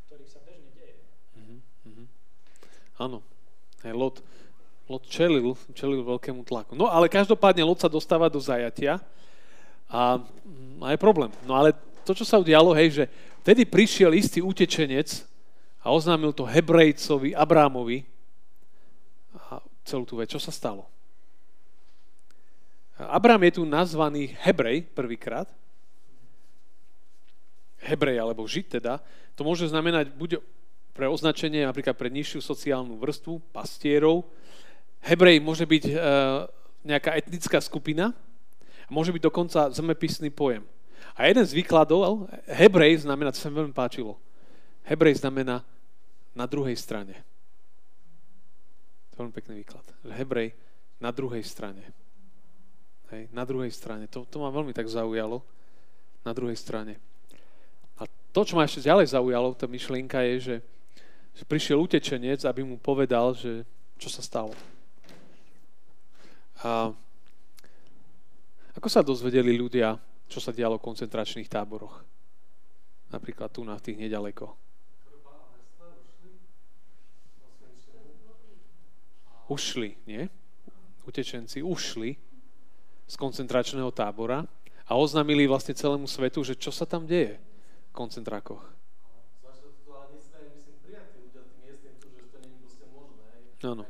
ktorý 0.11 0.27
sa 0.27 0.43
bežne 0.43 0.67
deje. 0.75 0.99
Uh-huh. 1.39 2.03
Áno. 2.99 3.23
Hey, 3.79 3.95
Lot, 3.95 4.19
Lot 4.91 5.07
čelil, 5.07 5.55
čelil 5.71 6.03
veľkému 6.03 6.43
tlaku. 6.43 6.75
No 6.75 6.91
ale 6.91 7.07
každopádne 7.07 7.63
Lot 7.63 7.79
sa 7.79 7.87
dostáva 7.87 8.27
do 8.27 8.43
zajatia 8.43 8.99
a, 9.87 10.19
a 10.83 10.87
je 10.91 10.99
problém. 10.99 11.31
No 11.47 11.55
ale 11.55 11.71
to, 12.03 12.11
čo 12.11 12.27
sa 12.27 12.43
udialo, 12.43 12.75
hej, 12.75 12.91
že 12.91 13.03
vtedy 13.39 13.63
prišiel 13.63 14.11
istý 14.11 14.43
utečenec 14.43 15.23
a 15.79 15.95
oznámil 15.95 16.35
to 16.35 16.43
Hebrejcovi, 16.43 17.31
Abrámovi 17.31 18.03
a 19.47 19.63
celú 19.87 20.03
tú 20.03 20.19
vec. 20.19 20.27
Čo 20.27 20.43
sa 20.43 20.51
stalo? 20.51 20.91
Abrám 22.99 23.47
je 23.47 23.57
tu 23.57 23.63
nazvaný 23.63 24.35
Hebrej 24.43 24.91
prvýkrát. 24.91 25.47
Hebrej 27.81 28.17
alebo 28.21 28.45
Žid 28.45 28.81
teda. 28.81 29.01
To 29.35 29.41
môže 29.41 29.65
znamenať 29.69 30.13
buď 30.13 30.41
pre 30.91 31.07
označenie 31.09 31.65
napríklad 31.65 31.97
pre 31.97 32.11
nižšiu 32.11 32.43
sociálnu 32.43 32.99
vrstvu, 32.99 33.41
pastierov. 33.49 34.27
Hebrej 35.01 35.41
môže 35.41 35.65
byť 35.65 35.83
e, 35.89 35.93
nejaká 36.85 37.17
etnická 37.17 37.57
skupina, 37.57 38.13
môže 38.91 39.09
byť 39.09 39.23
dokonca 39.23 39.71
zemepisný 39.73 40.29
pojem. 40.29 40.61
A 41.17 41.25
jeden 41.25 41.41
z 41.41 41.57
výkladov, 41.57 42.29
Hebrej 42.45 43.07
znamená, 43.07 43.33
to 43.33 43.41
sa 43.41 43.49
mi 43.49 43.57
veľmi 43.57 43.73
páčilo, 43.73 44.21
Hebrej 44.85 45.25
znamená 45.25 45.65
na 46.37 46.45
druhej 46.45 46.77
strane. 46.77 47.17
To 49.11 49.13
je 49.15 49.19
veľmi 49.25 49.35
pekný 49.35 49.53
výklad. 49.65 49.85
Hebrej 50.05 50.53
na 51.01 51.09
druhej 51.09 51.43
strane. 51.43 51.81
Hej, 53.11 53.27
na 53.35 53.43
druhej 53.43 53.73
strane. 53.73 54.07
To, 54.07 54.23
to 54.23 54.39
ma 54.39 54.47
veľmi 54.53 54.71
tak 54.71 54.87
zaujalo. 54.87 55.43
Na 56.23 56.31
druhej 56.31 56.55
strane. 56.55 57.10
To, 58.31 58.47
čo 58.47 58.55
ma 58.55 58.63
ešte 58.63 58.87
ďalej 58.87 59.11
zaujalo, 59.11 59.51
tá 59.59 59.67
myšlienka 59.67 60.23
je, 60.23 60.35
že, 60.39 60.55
že 61.35 61.43
prišiel 61.43 61.83
utečenec, 61.83 62.47
aby 62.47 62.63
mu 62.63 62.79
povedal, 62.79 63.35
že 63.35 63.67
čo 63.99 64.07
sa 64.07 64.23
stalo. 64.23 64.55
A 66.63 66.95
ako 68.71 68.87
sa 68.87 69.03
dozvedeli 69.03 69.59
ľudia, 69.59 69.99
čo 70.31 70.39
sa 70.39 70.55
dialo 70.55 70.79
v 70.79 70.85
koncentračných 70.87 71.51
táboroch? 71.51 72.07
Napríklad 73.11 73.51
tu 73.51 73.67
na 73.67 73.75
tých 73.83 73.99
nedaleko. 73.99 74.55
Ušli, 79.51 79.99
nie? 80.07 80.31
Utečenci 81.03 81.59
ušli 81.59 82.15
z 83.11 83.15
koncentračného 83.19 83.91
tábora 83.91 84.47
a 84.87 84.91
oznámili 84.95 85.43
vlastne 85.43 85.75
celému 85.75 86.07
svetu, 86.07 86.39
že 86.47 86.55
čo 86.55 86.71
sa 86.71 86.87
tam 86.87 87.03
deje 87.03 87.50
koncentrákoch. 87.91 88.63
Áno. 93.61 93.85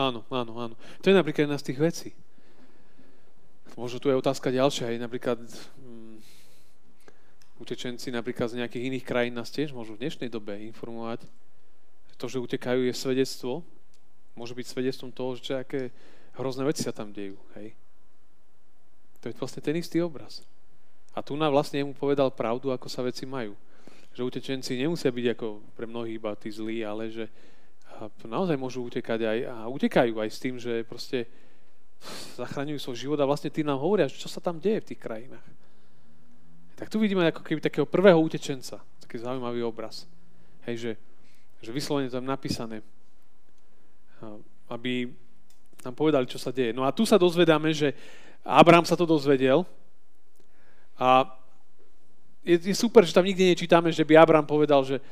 Áno, 0.00 0.24
áno, 0.32 0.52
áno. 0.56 0.74
To 1.04 1.12
je 1.12 1.18
napríklad 1.18 1.44
jedna 1.44 1.60
z 1.60 1.66
tých 1.68 1.78
vecí. 1.78 2.08
Možno 3.76 4.00
tu 4.00 4.08
je 4.08 4.16
otázka 4.16 4.48
ďalšia, 4.48 4.96
aj 4.96 5.04
napríklad 5.04 5.44
utečenci 7.60 8.08
napríklad 8.08 8.56
z 8.56 8.64
nejakých 8.64 8.86
iných 8.88 9.04
krajín 9.04 9.36
nás 9.36 9.52
tiež 9.52 9.76
môžu 9.76 9.94
v 9.94 10.08
dnešnej 10.08 10.32
dobe 10.32 10.56
informovať. 10.72 11.28
To, 12.16 12.26
že 12.28 12.40
utekajú, 12.40 12.88
je 12.88 12.94
svedectvo. 12.96 13.60
Môže 14.32 14.56
byť 14.56 14.66
svedectvom 14.66 15.12
toho, 15.12 15.36
že 15.36 15.60
aké 15.60 15.92
hrozné 16.40 16.64
veci 16.64 16.84
sa 16.84 16.92
tam 16.92 17.12
dejú. 17.12 17.36
Hej. 17.60 17.76
To 19.20 19.28
je 19.28 19.36
vlastne 19.36 19.60
ten 19.60 19.76
istý 19.76 20.00
obraz. 20.00 20.40
A 21.12 21.20
tu 21.20 21.36
na 21.36 21.52
vlastne 21.52 21.84
mu 21.84 21.92
povedal 21.92 22.32
pravdu, 22.32 22.72
ako 22.72 22.88
sa 22.88 23.04
veci 23.04 23.28
majú. 23.28 23.52
Že 24.16 24.26
utečenci 24.32 24.80
nemusia 24.80 25.12
byť 25.12 25.26
ako 25.36 25.46
pre 25.76 25.84
mnohých 25.84 26.16
iba 26.16 26.32
tí 26.36 26.48
zlí, 26.48 26.80
ale 26.84 27.12
že 27.12 27.28
naozaj 28.24 28.56
môžu 28.56 28.80
utekať 28.88 29.20
aj 29.20 29.38
a 29.48 29.56
utekajú 29.68 30.16
aj 30.16 30.30
s 30.32 30.38
tým, 30.40 30.56
že 30.56 30.88
proste 30.88 31.28
zachraňujú 32.40 32.80
svoj 32.80 32.96
život 32.96 33.18
a 33.20 33.28
vlastne 33.28 33.52
tým 33.52 33.68
nám 33.68 33.76
hovoria, 33.76 34.08
čo 34.08 34.28
sa 34.28 34.40
tam 34.40 34.56
deje 34.56 34.80
v 34.80 34.88
tých 34.94 35.00
krajinách. 35.00 35.44
Tak 36.80 36.88
tu 36.88 36.96
vidíme 36.96 37.28
ako 37.28 37.44
keby 37.44 37.60
takého 37.60 37.84
prvého 37.84 38.16
utečenca. 38.16 38.80
Taký 39.04 39.20
zaujímavý 39.20 39.60
obraz. 39.60 40.08
Hej, 40.64 40.76
že, 40.80 40.92
že 41.60 41.70
vyslovene 41.76 42.08
tam 42.08 42.24
napísané, 42.24 42.80
aby 44.72 45.12
nám 45.84 45.92
povedali, 45.92 46.24
čo 46.24 46.40
sa 46.40 46.48
deje. 46.48 46.72
No 46.72 46.88
a 46.88 46.96
tu 46.96 47.04
sa 47.04 47.20
dozvedáme, 47.20 47.68
že 47.76 47.92
Abraham 48.40 48.88
sa 48.88 48.96
to 48.96 49.04
dozvedel 49.04 49.68
a 50.96 51.28
je, 52.40 52.56
je 52.56 52.76
super, 52.76 53.04
že 53.04 53.12
tam 53.12 53.28
nikde 53.28 53.52
nečítame, 53.52 53.92
že 53.92 54.04
by 54.04 54.16
Abraham 54.16 54.48
povedal, 54.48 54.80
že 54.84 55.04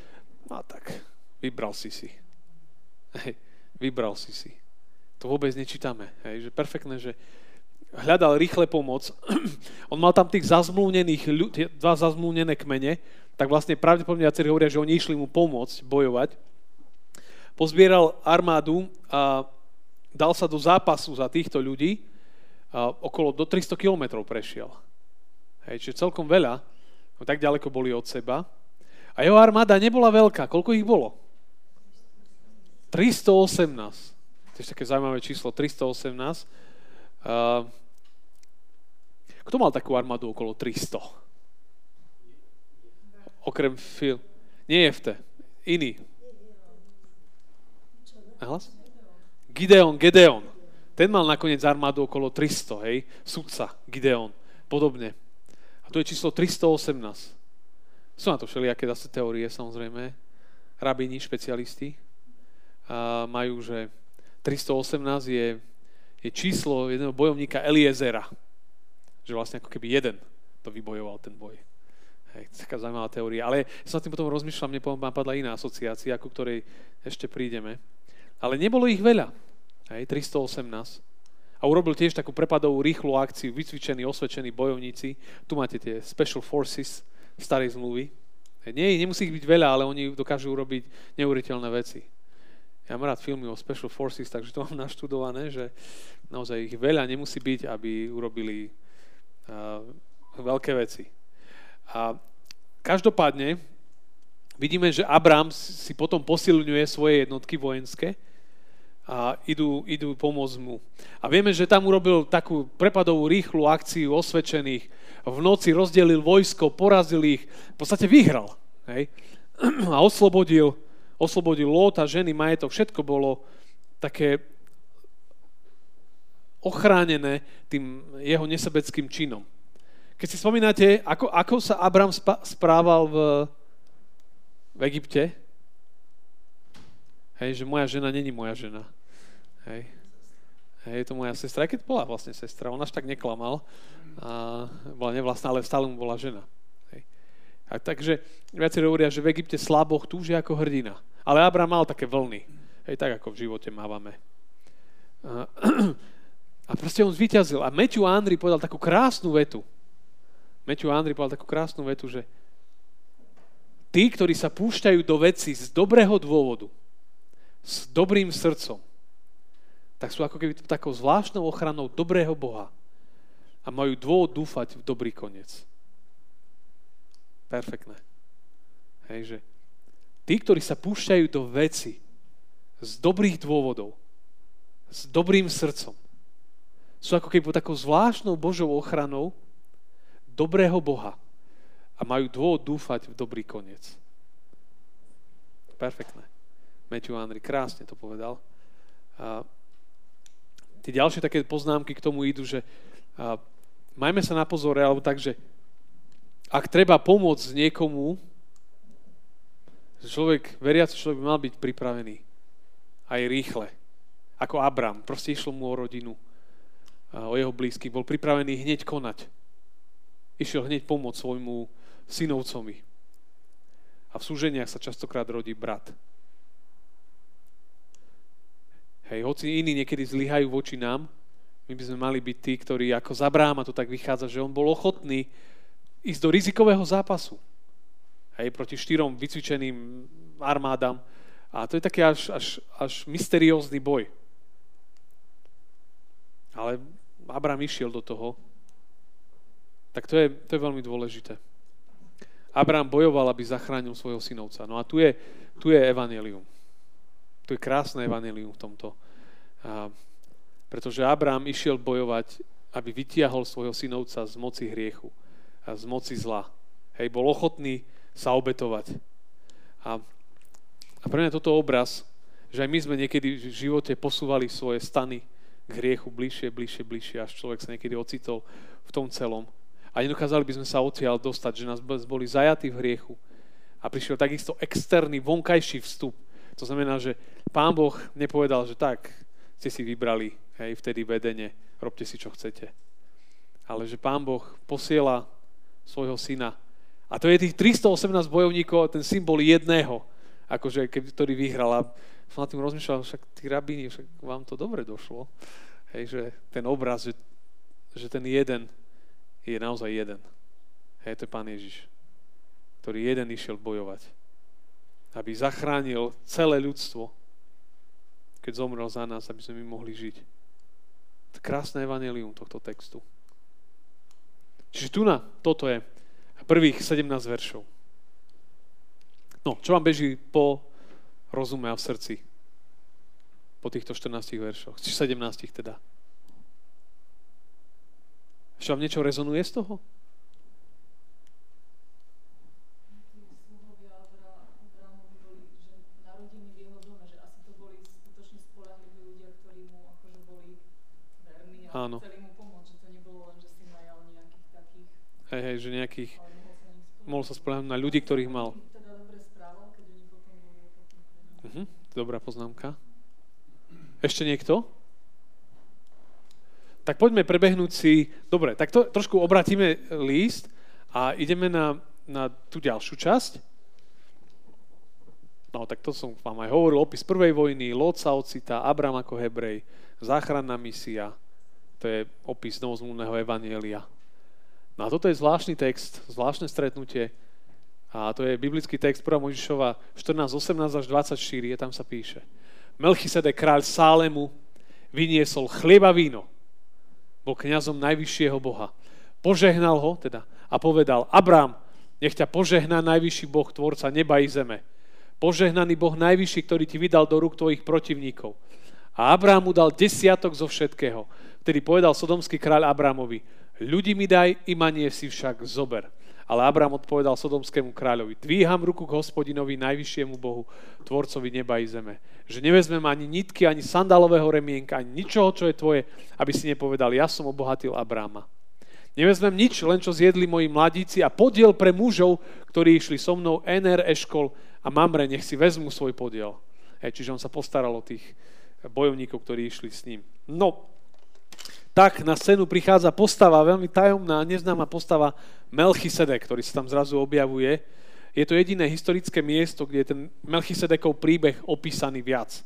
no 0.49 0.65
tak, 0.65 0.89
vybral 1.45 1.77
si 1.77 1.93
si. 1.93 2.09
Hej, 3.25 3.37
vybral 3.77 4.17
si 4.17 4.33
si. 4.33 4.53
To 5.21 5.29
vôbec 5.29 5.53
nečítame. 5.53 6.09
Hej, 6.25 6.49
že 6.49 6.51
perfektné, 6.53 6.97
že 6.97 7.13
hľadal 7.95 8.37
rýchle 8.37 8.69
pomoc. 8.69 9.09
On 9.93 9.99
mal 9.99 10.13
tam 10.13 10.29
tých 10.29 10.49
zazmluvnených, 10.49 11.29
dva 11.81 11.97
zazmluvnené 11.97 12.55
kmene, 12.59 13.01
tak 13.39 13.47
vlastne 13.47 13.79
pravdepodobne 13.79 14.27
viacerí 14.27 14.51
hovoria, 14.51 14.67
že 14.67 14.83
oni 14.83 14.99
išli 14.99 15.15
mu 15.15 15.31
pomôcť 15.31 15.87
bojovať. 15.87 16.35
Pozbieral 17.55 18.19
armádu 18.27 18.91
a 19.07 19.47
dal 20.11 20.35
sa 20.35 20.51
do 20.51 20.59
zápasu 20.59 21.15
za 21.15 21.31
týchto 21.31 21.63
ľudí. 21.63 22.03
A 22.75 22.91
okolo 22.91 23.31
do 23.33 23.47
300 23.47 23.79
kilometrov 23.79 24.27
prešiel. 24.27 24.69
Hej, 25.71 25.87
čiže 25.87 26.05
celkom 26.05 26.27
veľa. 26.27 26.61
No, 27.17 27.23
tak 27.23 27.41
ďaleko 27.41 27.71
boli 27.71 27.95
od 27.95 28.05
seba. 28.05 28.45
A 29.15 29.23
jeho 29.23 29.39
armáda 29.39 29.79
nebola 29.79 30.11
veľká. 30.11 30.51
Koľko 30.51 30.75
ich 30.75 30.85
bolo? 30.85 31.17
318. 32.91 34.19
To 34.55 34.57
je 34.59 34.67
také 34.67 34.85
zaujímavé 34.85 35.23
číslo, 35.23 35.55
318. 35.55 36.47
Uh, 37.25 37.67
kto 39.49 39.57
mal 39.57 39.73
takú 39.73 39.97
armádu 39.97 40.31
okolo 40.31 40.55
300? 40.55 41.01
Okrem 43.43 43.75
Phil. 43.77 44.21
Nie 44.69 44.91
Jefte. 44.91 45.17
Iný. 45.65 45.97
Nahlas? 48.39 48.71
Gideon, 49.49 49.97
Gedeon. 49.97 50.45
Ten 50.93 51.09
mal 51.11 51.25
nakoniec 51.25 51.65
armádu 51.65 52.05
okolo 52.05 52.31
300, 52.31 52.85
hej? 52.87 53.07
Sudca, 53.25 53.73
Gideon. 53.89 54.31
Podobne. 54.69 55.17
A 55.83 55.89
to 55.89 55.99
je 55.99 56.13
číslo 56.13 56.31
318. 56.31 57.35
Sú 58.19 58.27
na 58.29 58.37
to 58.37 58.45
všelijaké 58.45 58.85
zase 58.85 59.09
teórie, 59.09 59.49
samozrejme. 59.49 60.13
Rabini, 60.79 61.17
špecialisti 61.17 61.97
majú, 63.29 63.61
že 63.61 63.93
318 64.43 65.29
je, 65.29 65.47
je 66.23 66.31
číslo 66.31 66.91
jedného 66.91 67.15
bojovníka 67.15 67.63
Eliezera. 67.63 68.27
Že 69.23 69.37
vlastne 69.37 69.57
ako 69.63 69.71
keby 69.71 69.87
jeden 70.01 70.17
to 70.65 70.69
vybojoval 70.73 71.19
ten 71.23 71.37
boj. 71.37 71.55
Hej, 72.37 72.45
taká 72.55 72.77
zaujímavá 72.77 73.09
teória. 73.09 73.47
Ale 73.47 73.65
som 73.87 74.03
tým 74.03 74.13
potom 74.13 74.29
rozmýšľal, 74.29 74.69
mne 74.69 74.85
potom 74.85 75.01
padla 75.01 75.39
iná 75.39 75.57
asociácia, 75.57 76.21
ku 76.21 76.29
ktorej 76.29 76.67
ešte 77.07 77.31
prídeme. 77.31 77.81
Ale 78.39 78.61
nebolo 78.61 78.87
ich 78.87 79.01
veľa. 79.01 79.33
Hej, 79.95 80.05
318. 80.07 81.01
A 81.59 81.65
urobil 81.67 81.97
tiež 81.97 82.15
takú 82.15 82.31
prepadovú 82.31 82.79
rýchlu 82.85 83.19
akciu, 83.19 83.51
vycvičení, 83.51 84.07
osvedčení 84.07 84.55
bojovníci. 84.55 85.19
Tu 85.49 85.53
máte 85.59 85.81
tie 85.83 85.99
Special 85.99 86.45
Forces 86.45 87.03
starej 87.35 87.75
zmluvy. 87.75 88.11
Nie, 88.69 89.01
nemusí 89.01 89.27
ich 89.27 89.35
byť 89.35 89.45
veľa, 89.49 89.69
ale 89.75 89.83
oni 89.89 90.13
dokážu 90.13 90.53
urobiť 90.53 91.17
neuveriteľné 91.17 91.69
veci. 91.73 92.05
Ja 92.89 92.97
mám 92.97 93.13
rád 93.13 93.21
filmy 93.21 93.45
o 93.45 93.53
Special 93.53 93.93
Forces, 93.93 94.33
takže 94.33 94.49
to 94.49 94.65
mám 94.65 94.81
naštudované, 94.89 95.53
že 95.53 95.69
naozaj 96.33 96.73
ich 96.73 96.77
veľa 96.81 97.05
nemusí 97.05 97.37
byť, 97.37 97.69
aby 97.69 98.09
urobili 98.09 98.73
uh, 99.53 99.85
veľké 100.41 100.73
veci. 100.73 101.05
A 101.93 102.17
každopádne 102.81 103.61
vidíme, 104.57 104.89
že 104.89 105.05
Abrám 105.05 105.53
si 105.53 105.93
potom 105.93 106.25
posilňuje 106.25 106.85
svoje 106.89 107.29
jednotky 107.29 107.61
vojenské 107.61 108.17
a 109.09 109.37
idú, 109.45 109.85
idú 109.89 110.17
pomôcť 110.17 110.57
mu. 110.61 110.81
A 111.21 111.29
vieme, 111.29 111.53
že 111.53 111.69
tam 111.69 111.85
urobil 111.89 112.25
takú 112.29 112.69
prepadovú 112.77 113.29
rýchlu 113.29 113.69
akciu 113.69 114.13
osvedčených. 114.17 114.85
V 115.29 115.39
noci 115.45 115.73
rozdelil 115.77 116.25
vojsko, 116.25 116.73
porazil 116.73 117.21
ich, 117.25 117.45
v 117.49 117.77
podstate 117.77 118.09
vyhral. 118.09 118.57
Hej? 118.89 119.13
A 119.93 120.01
oslobodil 120.01 120.77
oslobodil 121.19 121.69
Lóta, 121.69 122.07
ženy, 122.07 122.31
majetok, 122.33 122.71
všetko 122.71 123.03
bolo 123.03 123.43
také 123.99 124.39
ochránené 126.63 127.43
tým 127.71 128.03
jeho 128.19 128.47
nesebeckým 128.47 129.07
činom. 129.11 129.43
Keď 130.19 130.29
si 130.31 130.39
spomínate, 130.39 130.87
ako, 131.07 131.31
ako 131.31 131.55
sa 131.63 131.79
Abram 131.79 132.11
správal 132.43 133.07
v, 133.07 133.17
v 134.75 134.81
Egypte, 134.91 135.31
hej, 137.39 137.51
že 137.63 137.65
moja 137.67 137.87
žena 137.87 138.11
není 138.11 138.35
moja 138.35 138.55
žena. 138.59 138.83
Hej. 139.71 139.87
Hej, 140.89 141.11
to 141.11 141.15
moja 141.15 141.35
sestra, 141.39 141.67
aj 141.67 141.77
keď 141.77 141.81
bola 141.87 142.03
vlastne 142.03 142.35
sestra, 142.35 142.73
on 142.73 142.81
až 142.83 142.91
tak 142.91 143.07
neklamal, 143.07 143.63
a 144.19 144.67
bola 144.99 145.15
nevlastná, 145.15 145.55
ale 145.55 145.63
stále 145.63 145.87
mu 145.87 145.95
bola 145.95 146.19
žena. 146.19 146.43
Hej. 146.91 147.07
A 147.71 147.79
takže 147.79 148.19
viacerí 148.51 148.89
hovoria, 148.89 149.13
že 149.13 149.23
v 149.23 149.31
Egypte 149.31 149.55
slaboch 149.55 150.11
túžia 150.11 150.43
ako 150.43 150.59
hrdina. 150.59 150.99
Ale 151.23 151.45
Abraham 151.45 151.83
mal 151.83 151.85
také 151.89 152.05
vlny. 152.05 152.45
Hej, 152.89 152.97
tak 152.97 153.21
ako 153.21 153.35
v 153.35 153.41
živote 153.47 153.69
mávame. 153.69 154.17
A, 155.25 155.45
proste 156.83 157.05
on 157.05 157.13
zvíťazil. 157.13 157.61
A 157.61 157.73
Matthew 157.73 158.05
Andri 158.05 158.41
povedal 158.41 158.61
takú 158.61 158.81
krásnu 158.81 159.35
vetu. 159.37 159.61
Matthew 160.65 160.93
Andri 160.93 161.13
povedal 161.17 161.37
takú 161.37 161.49
krásnu 161.49 161.85
vetu, 161.85 162.09
že 162.09 162.25
tí, 163.89 164.09
ktorí 164.13 164.37
sa 164.37 164.53
púšťajú 164.53 165.01
do 165.05 165.17
veci 165.21 165.57
z 165.57 165.73
dobrého 165.73 166.17
dôvodu, 166.21 166.69
s 167.65 167.89
dobrým 167.89 168.29
srdcom, 168.33 168.81
tak 169.99 170.15
sú 170.15 170.23
ako 170.23 170.39
keby 170.39 170.55
takou 170.65 170.95
zvláštnou 170.95 171.43
ochranou 171.43 171.91
dobrého 171.91 172.33
Boha 172.33 172.71
a 173.67 173.69
majú 173.69 173.93
dôvod 173.99 174.31
dúfať 174.33 174.79
v 174.79 174.83
dobrý 174.87 175.11
koniec. 175.11 175.67
Perfektné. 177.51 177.97
Hej, 179.09 179.21
že 179.25 179.37
tí, 180.29 180.37
ktorí 180.37 180.61
sa 180.61 180.77
púšťajú 180.77 181.25
do 181.33 181.49
veci 181.49 181.97
z 182.85 183.01
dobrých 183.01 183.41
dôvodov, 183.41 183.97
s 184.93 185.09
dobrým 185.09 185.49
srdcom, 185.49 185.97
sú 187.01 187.13
ako 187.17 187.33
keby 187.33 187.57
takou 187.57 187.73
zvláštnou 187.73 188.37
Božou 188.37 188.69
ochranou 188.77 189.33
dobrého 190.29 190.77
Boha 190.85 191.17
a 191.97 192.05
majú 192.05 192.29
dôvod 192.29 192.61
dúfať 192.69 193.09
v 193.09 193.15
dobrý 193.17 193.41
koniec. 193.41 193.97
Perfektné. 195.81 196.27
Matthew 196.91 197.15
Henry 197.15 197.39
krásne 197.39 197.87
to 197.87 197.95
povedal. 197.95 198.43
A 199.15 199.47
tie 200.83 200.91
ďalšie 200.91 201.23
také 201.23 201.47
poznámky 201.47 201.95
k 201.95 202.03
tomu 202.03 202.27
idú, 202.27 202.43
že 202.43 202.67
a, 203.15 203.39
majme 203.95 204.19
sa 204.23 204.35
na 204.35 204.43
pozore, 204.43 204.83
alebo 204.83 204.99
tak, 204.99 205.23
že 205.23 205.39
ak 206.51 206.67
treba 206.67 206.99
pomôcť 206.99 207.55
niekomu, 207.55 208.19
človek, 210.07 210.63
veriaci 210.63 210.95
človek 210.95 211.19
by 211.19 211.27
mal 211.27 211.41
byť 211.43 211.55
pripravený. 211.59 212.17
Aj 213.11 213.21
rýchle. 213.25 213.67
Ako 214.39 214.63
Abram. 214.63 215.03
Proste 215.03 215.35
išlo 215.35 215.51
mu 215.51 215.67
o 215.67 215.75
rodinu, 215.75 216.15
o 217.11 217.35
jeho 217.35 217.51
blízkych. 217.51 217.91
Bol 217.91 218.07
pripravený 218.07 218.63
hneď 218.63 218.87
konať. 218.87 219.27
Išiel 220.39 220.71
hneď 220.71 220.87
pomôcť 220.87 221.19
svojmu 221.19 221.67
synovcovi. 222.07 222.79
A 224.13 224.23
v 224.23 224.27
súženiach 224.27 224.71
sa 224.71 224.79
častokrát 224.79 225.27
rodí 225.27 225.53
brat. 225.53 225.91
Hej, 229.09 229.25
hoci 229.25 229.59
iní 229.59 229.73
niekedy 229.73 230.05
zlyhajú 230.05 230.53
voči 230.53 230.77
nám, 230.77 231.09
my 231.69 231.77
by 231.77 231.85
sme 231.85 231.99
mali 232.01 232.19
byť 232.21 232.39
tí, 232.41 232.55
ktorí 232.57 232.87
ako 232.97 233.13
za 233.13 233.29
Bráma 233.29 233.65
to 233.65 233.77
tak 233.77 233.89
vychádza, 233.89 234.29
že 234.29 234.41
on 234.41 234.53
bol 234.53 234.69
ochotný 234.73 235.29
ísť 236.01 236.21
do 236.25 236.33
rizikového 236.33 236.81
zápasu. 236.85 237.37
Hej, 238.39 238.55
proti 238.55 238.79
štyrom 238.79 239.19
vycvičeným 239.19 240.07
armádam. 240.39 241.03
A 241.51 241.67
to 241.67 241.77
je 241.77 241.83
taký 241.83 242.07
až, 242.07 242.31
až, 242.31 242.47
až 242.79 243.05
mysteriózny 243.11 243.83
boj. 243.83 244.07
Ale 246.55 246.79
Abraham 247.29 247.67
išiel 247.67 247.91
do 247.91 247.99
toho. 247.99 248.39
Tak 249.93 250.07
to 250.07 250.15
je, 250.17 250.27
to 250.31 250.51
je 250.55 250.61
veľmi 250.63 250.83
dôležité. 250.85 251.35
Abraham 252.55 252.89
bojoval, 252.89 253.29
aby 253.29 253.43
zachránil 253.45 253.95
svojho 253.95 254.23
synovca. 254.23 254.67
No 254.67 254.79
a 254.79 254.87
tu 254.87 255.03
je, 255.03 255.15
tu 255.59 255.75
je 255.75 255.81
evanelium. 255.81 256.47
Tu 257.47 257.55
je 257.57 257.61
krásne 257.61 258.05
evanelium 258.07 258.55
v 258.55 258.61
tomto. 258.61 258.95
A, 259.65 259.91
pretože 260.69 261.03
Abraham 261.03 261.49
išiel 261.49 261.81
bojovať, 261.81 262.45
aby 262.77 262.93
vytiahol 262.93 263.49
svojho 263.49 263.73
synovca 263.73 264.23
z 264.23 264.35
moci 264.37 264.69
hriechu 264.69 265.09
z 265.77 265.85
moci 265.85 266.17
zla. 266.17 266.49
Hej, 266.97 267.13
bol 267.13 267.29
ochotný 267.29 267.85
sa 268.19 268.35
obetovať. 268.35 268.99
A, 269.87 270.03
a 270.99 271.07
pre 271.07 271.23
mňa 271.23 271.39
toto 271.39 271.55
obraz, 271.55 272.03
že 272.51 272.67
aj 272.67 272.71
my 272.71 272.79
sme 272.83 272.95
niekedy 272.99 273.39
v 273.39 273.55
živote 273.55 273.95
posúvali 273.95 274.51
svoje 274.51 274.83
stany 274.83 275.23
k 275.69 275.73
hriechu 275.79 276.11
bližšie, 276.11 276.51
bližšie, 276.51 276.83
bližšie, 276.83 277.19
až 277.23 277.39
človek 277.39 277.63
sa 277.63 277.71
niekedy 277.71 277.95
ocitol 277.95 278.43
v 278.83 278.91
tom 278.91 279.07
celom. 279.07 279.47
A 279.95 280.03
nedokázali 280.03 280.43
by 280.43 280.59
sme 280.59 280.67
sa 280.67 280.83
odtiaľ 280.83 281.21
dostať, 281.21 281.63
že 281.63 281.69
nás 281.69 281.81
boli 281.83 282.27
zajatí 282.27 282.73
v 282.73 282.81
hriechu. 282.83 283.15
A 283.79 283.87
prišiel 283.87 284.19
takisto 284.19 284.59
externý, 284.59 285.23
vonkajší 285.23 285.79
vstup. 285.85 286.17
To 286.59 286.65
znamená, 286.67 286.99
že 286.99 287.15
pán 287.55 287.71
Boh 287.71 287.95
nepovedal, 288.19 288.67
že 288.67 288.75
tak, 288.75 289.15
ste 289.63 289.71
si 289.71 289.87
vybrali, 289.87 290.35
hej, 290.59 290.75
vtedy 290.83 291.07
vedenie, 291.07 291.55
robte 291.79 292.03
si, 292.03 292.19
čo 292.19 292.35
chcete. 292.35 292.71
Ale 293.71 293.87
že 293.87 294.01
pán 294.01 294.25
Boh 294.25 294.43
posiela 294.67 295.29
svojho 295.87 296.19
syna. 296.19 296.57
A 297.09 297.17
to 297.17 297.33
je 297.33 297.41
tých 297.41 297.57
318 297.57 298.29
bojovníkov, 298.29 298.93
ten 298.93 299.05
symbol 299.05 299.41
jedného, 299.41 300.05
akože, 300.45 300.85
ktorý 300.93 301.33
vyhral. 301.33 301.71
A 301.73 301.81
som 302.29 302.45
na 302.45 302.49
tým 302.49 302.61
rozmýšľal, 302.61 303.01
však 303.01 303.23
tí 303.33 303.49
rabíni, 303.49 303.89
však 303.89 304.05
vám 304.21 304.45
to 304.45 304.61
dobre 304.61 304.85
došlo. 304.85 305.25
Hej, 305.97 306.05
že 306.13 306.23
ten 306.53 306.69
obraz, 306.69 307.09
že, 307.09 307.17
že 307.97 308.13
ten 308.13 308.21
jeden 308.29 308.69
je 309.41 309.57
naozaj 309.57 309.89
jeden. 309.89 310.21
Hej, 311.09 311.17
to 311.17 311.25
je 311.25 311.33
Pán 311.33 311.49
Ježiš, 311.49 311.89
ktorý 312.85 313.09
jeden 313.09 313.33
išiel 313.33 313.57
bojovať. 313.57 314.05
Aby 315.17 315.33
zachránil 315.33 316.13
celé 316.29 316.61
ľudstvo, 316.61 317.09
keď 318.45 318.53
zomrel 318.53 318.89
za 318.93 319.09
nás, 319.09 319.25
aby 319.33 319.41
sme 319.41 319.65
my 319.65 319.81
mohli 319.81 319.97
žiť. 319.97 320.17
To 321.33 321.39
krásne 321.41 321.81
evanelium 321.81 322.37
tohto 322.37 322.61
textu. 322.61 323.01
Čiže 324.69 324.93
tu 324.93 325.01
na, 325.09 325.25
toto 325.41 325.65
je 325.65 325.81
prvých 326.49 326.81
17 326.81 327.05
veršov. 327.29 327.63
No, 329.45 329.61
čo 329.61 329.77
vám 329.77 329.85
beží 329.85 330.17
po 330.17 330.65
rozume 331.29 331.69
a 331.69 331.77
v 331.77 331.85
srdci? 331.85 332.15
Po 333.61 333.69
týchto 333.69 333.93
14 333.93 334.41
veršoch. 334.41 334.81
Či 334.81 334.91
17 334.97 335.13
teda. 335.53 335.77
Ešte 338.59 338.73
vám 338.73 338.81
niečo 338.83 339.05
rezonuje 339.05 339.45
z 339.45 339.61
toho? 339.61 339.77
Áno. 351.69 352.01
Hej, 355.29 355.43
hej, 355.45 355.57
že 355.61 355.69
nejakých... 355.69 356.13
Mohol 357.09 357.25
sa 357.25 357.33
spolehnúť 357.33 357.73
na 357.73 357.81
ľudí, 357.81 358.05
ktorých 358.05 358.29
mal. 358.29 358.53
Uh-huh, 361.41 361.65
dobrá 361.97 362.21
poznámka. 362.21 362.77
Ešte 364.05 364.29
niekto? 364.29 364.69
Tak 366.85 367.01
poďme 367.01 367.25
prebehnúť 367.25 367.73
si... 367.73 368.13
Dobre, 368.29 368.53
tak 368.53 368.69
to, 368.69 368.85
trošku 368.93 369.17
obratíme 369.17 369.81
líst 370.05 370.53
a 370.93 371.17
ideme 371.17 371.49
na, 371.49 371.81
na 372.05 372.29
tú 372.29 372.61
ďalšiu 372.61 373.01
časť. 373.01 373.33
No, 375.57 375.65
tak 375.65 375.81
to 375.81 375.97
som 375.97 376.13
vám 376.21 376.45
aj 376.45 376.53
hovoril. 376.53 376.85
Opis 376.85 377.01
prvej 377.01 377.33
vojny, 377.33 377.73
Lot 377.73 377.97
sa 377.97 378.13
ocitá, 378.13 378.61
Abram 378.61 379.01
ako 379.01 379.17
Hebrej, 379.17 379.65
záchranná 380.05 380.61
misia. 380.61 381.17
To 381.81 381.89
je 381.89 382.05
opis 382.29 382.61
novozmluvného 382.61 383.17
evanielia. 383.25 383.81
No 384.79 384.87
a 384.87 384.93
toto 384.95 385.11
je 385.11 385.19
zvláštny 385.19 385.59
text, 385.59 386.07
zvláštne 386.07 386.47
stretnutie. 386.47 387.11
A 387.91 388.15
to 388.15 388.23
je 388.23 388.39
biblický 388.39 388.79
text 388.79 389.03
1. 389.03 389.19
Možišova 389.19 389.75
14, 389.99 390.31
18 390.31 390.79
až 390.79 390.85
24, 390.87 391.19
je 391.51 391.57
tam 391.59 391.75
sa 391.75 391.83
píše. 391.83 392.23
Melchisedek, 392.79 393.35
kráľ 393.35 393.67
Sálemu, 393.67 394.31
vyniesol 394.95 395.51
chlieba 395.51 395.91
víno. 395.91 396.31
Bol 397.27 397.35
kňazom 397.35 397.75
najvyššieho 397.75 398.39
Boha. 398.39 398.71
Požehnal 399.19 399.83
ho 399.83 399.99
teda 399.99 400.23
a 400.47 400.57
povedal, 400.63 401.11
Abrám, 401.11 401.59
nech 401.99 402.15
ťa 402.15 402.31
požehná 402.31 402.79
najvyšší 402.79 403.27
Boh, 403.27 403.51
tvorca 403.51 403.91
neba 403.91 404.23
i 404.23 404.31
zeme. 404.31 404.63
Požehnaný 405.19 405.75
Boh 405.75 405.99
najvyšší, 405.99 406.47
ktorý 406.47 406.65
ti 406.71 406.79
vydal 406.79 407.03
do 407.11 407.19
rúk 407.19 407.35
tvojich 407.35 407.67
protivníkov. 407.67 408.39
A 408.95 409.11
Abrám 409.11 409.43
mu 409.43 409.51
dal 409.51 409.75
desiatok 409.75 410.39
zo 410.39 410.47
všetkého. 410.47 411.03
Vtedy 411.43 411.59
povedal 411.59 411.91
sodomský 411.99 412.39
kráľ 412.39 412.71
Abrámovi, 412.71 413.19
Ľudí 413.59 413.99
mi 413.99 414.07
daj, 414.07 414.39
imanie 414.47 414.87
si 414.95 415.11
však 415.11 415.43
zober. 415.43 415.91
Ale 416.29 416.45
Abraham 416.45 416.77
odpovedal 416.77 417.17
sodomskému 417.17 417.73
kráľovi, 417.73 418.13
dvíham 418.21 418.61
ruku 418.61 418.85
k 418.85 418.93
hospodinovi, 419.01 419.57
najvyššiemu 419.57 420.21
Bohu, 420.21 420.45
tvorcovi 420.85 421.33
neba 421.33 421.57
i 421.57 421.65
zeme. 421.65 421.97
Že 422.29 422.45
nevezmem 422.45 422.85
ani 422.85 423.09
nitky, 423.09 423.49
ani 423.49 423.65
sandalového 423.65 424.29
remienka, 424.29 424.77
ani 424.77 424.93
ničoho, 424.93 425.33
čo 425.33 425.49
je 425.49 425.57
tvoje, 425.57 425.81
aby 426.21 426.33
si 426.37 426.45
nepovedal, 426.53 426.93
ja 426.93 427.09
som 427.09 427.25
obohatil 427.25 427.73
Abráma. 427.73 428.29
Nevezmem 428.93 429.33
nič, 429.33 429.65
len 429.65 429.81
čo 429.81 429.89
zjedli 429.89 430.29
moji 430.29 430.53
mladíci 430.53 431.01
a 431.01 431.09
podiel 431.09 431.57
pre 431.57 431.73
mužov, 431.73 432.21
ktorí 432.53 432.77
išli 432.77 433.01
so 433.01 433.17
mnou, 433.17 433.41
Ener, 433.49 433.81
Eškol 433.89 434.29
a 434.61 434.69
Mamre, 434.69 435.09
nech 435.09 435.25
si 435.25 435.33
vezmu 435.33 435.73
svoj 435.73 435.97
podiel. 435.97 436.37
Hej, 436.85 436.93
čiže 436.93 437.17
on 437.17 437.23
sa 437.23 437.33
postaral 437.33 437.73
o 437.73 437.81
tých 437.81 438.05
bojovníkov, 438.69 439.25
ktorí 439.25 439.49
išli 439.49 439.71
s 439.73 439.89
ním. 439.89 440.05
No, 440.29 440.69
tak 441.79 442.03
na 442.03 442.19
scénu 442.19 442.43
prichádza 442.43 442.91
postava, 442.91 443.39
veľmi 443.47 443.71
tajomná, 443.71 444.27
neznáma 444.27 444.67
postava 444.67 445.15
Melchisedek, 445.47 446.27
ktorý 446.27 446.43
sa 446.43 446.59
tam 446.59 446.67
zrazu 446.67 446.99
objavuje. 446.99 447.63
Je 448.11 448.27
to 448.27 448.35
jediné 448.35 448.67
historické 448.67 449.23
miesto, 449.23 449.63
kde 449.63 449.87
je 449.87 449.91
ten 449.95 450.01
Melchisedekov 450.27 450.99
príbeh 450.99 451.39
opísaný 451.47 452.03
viac. 452.03 452.43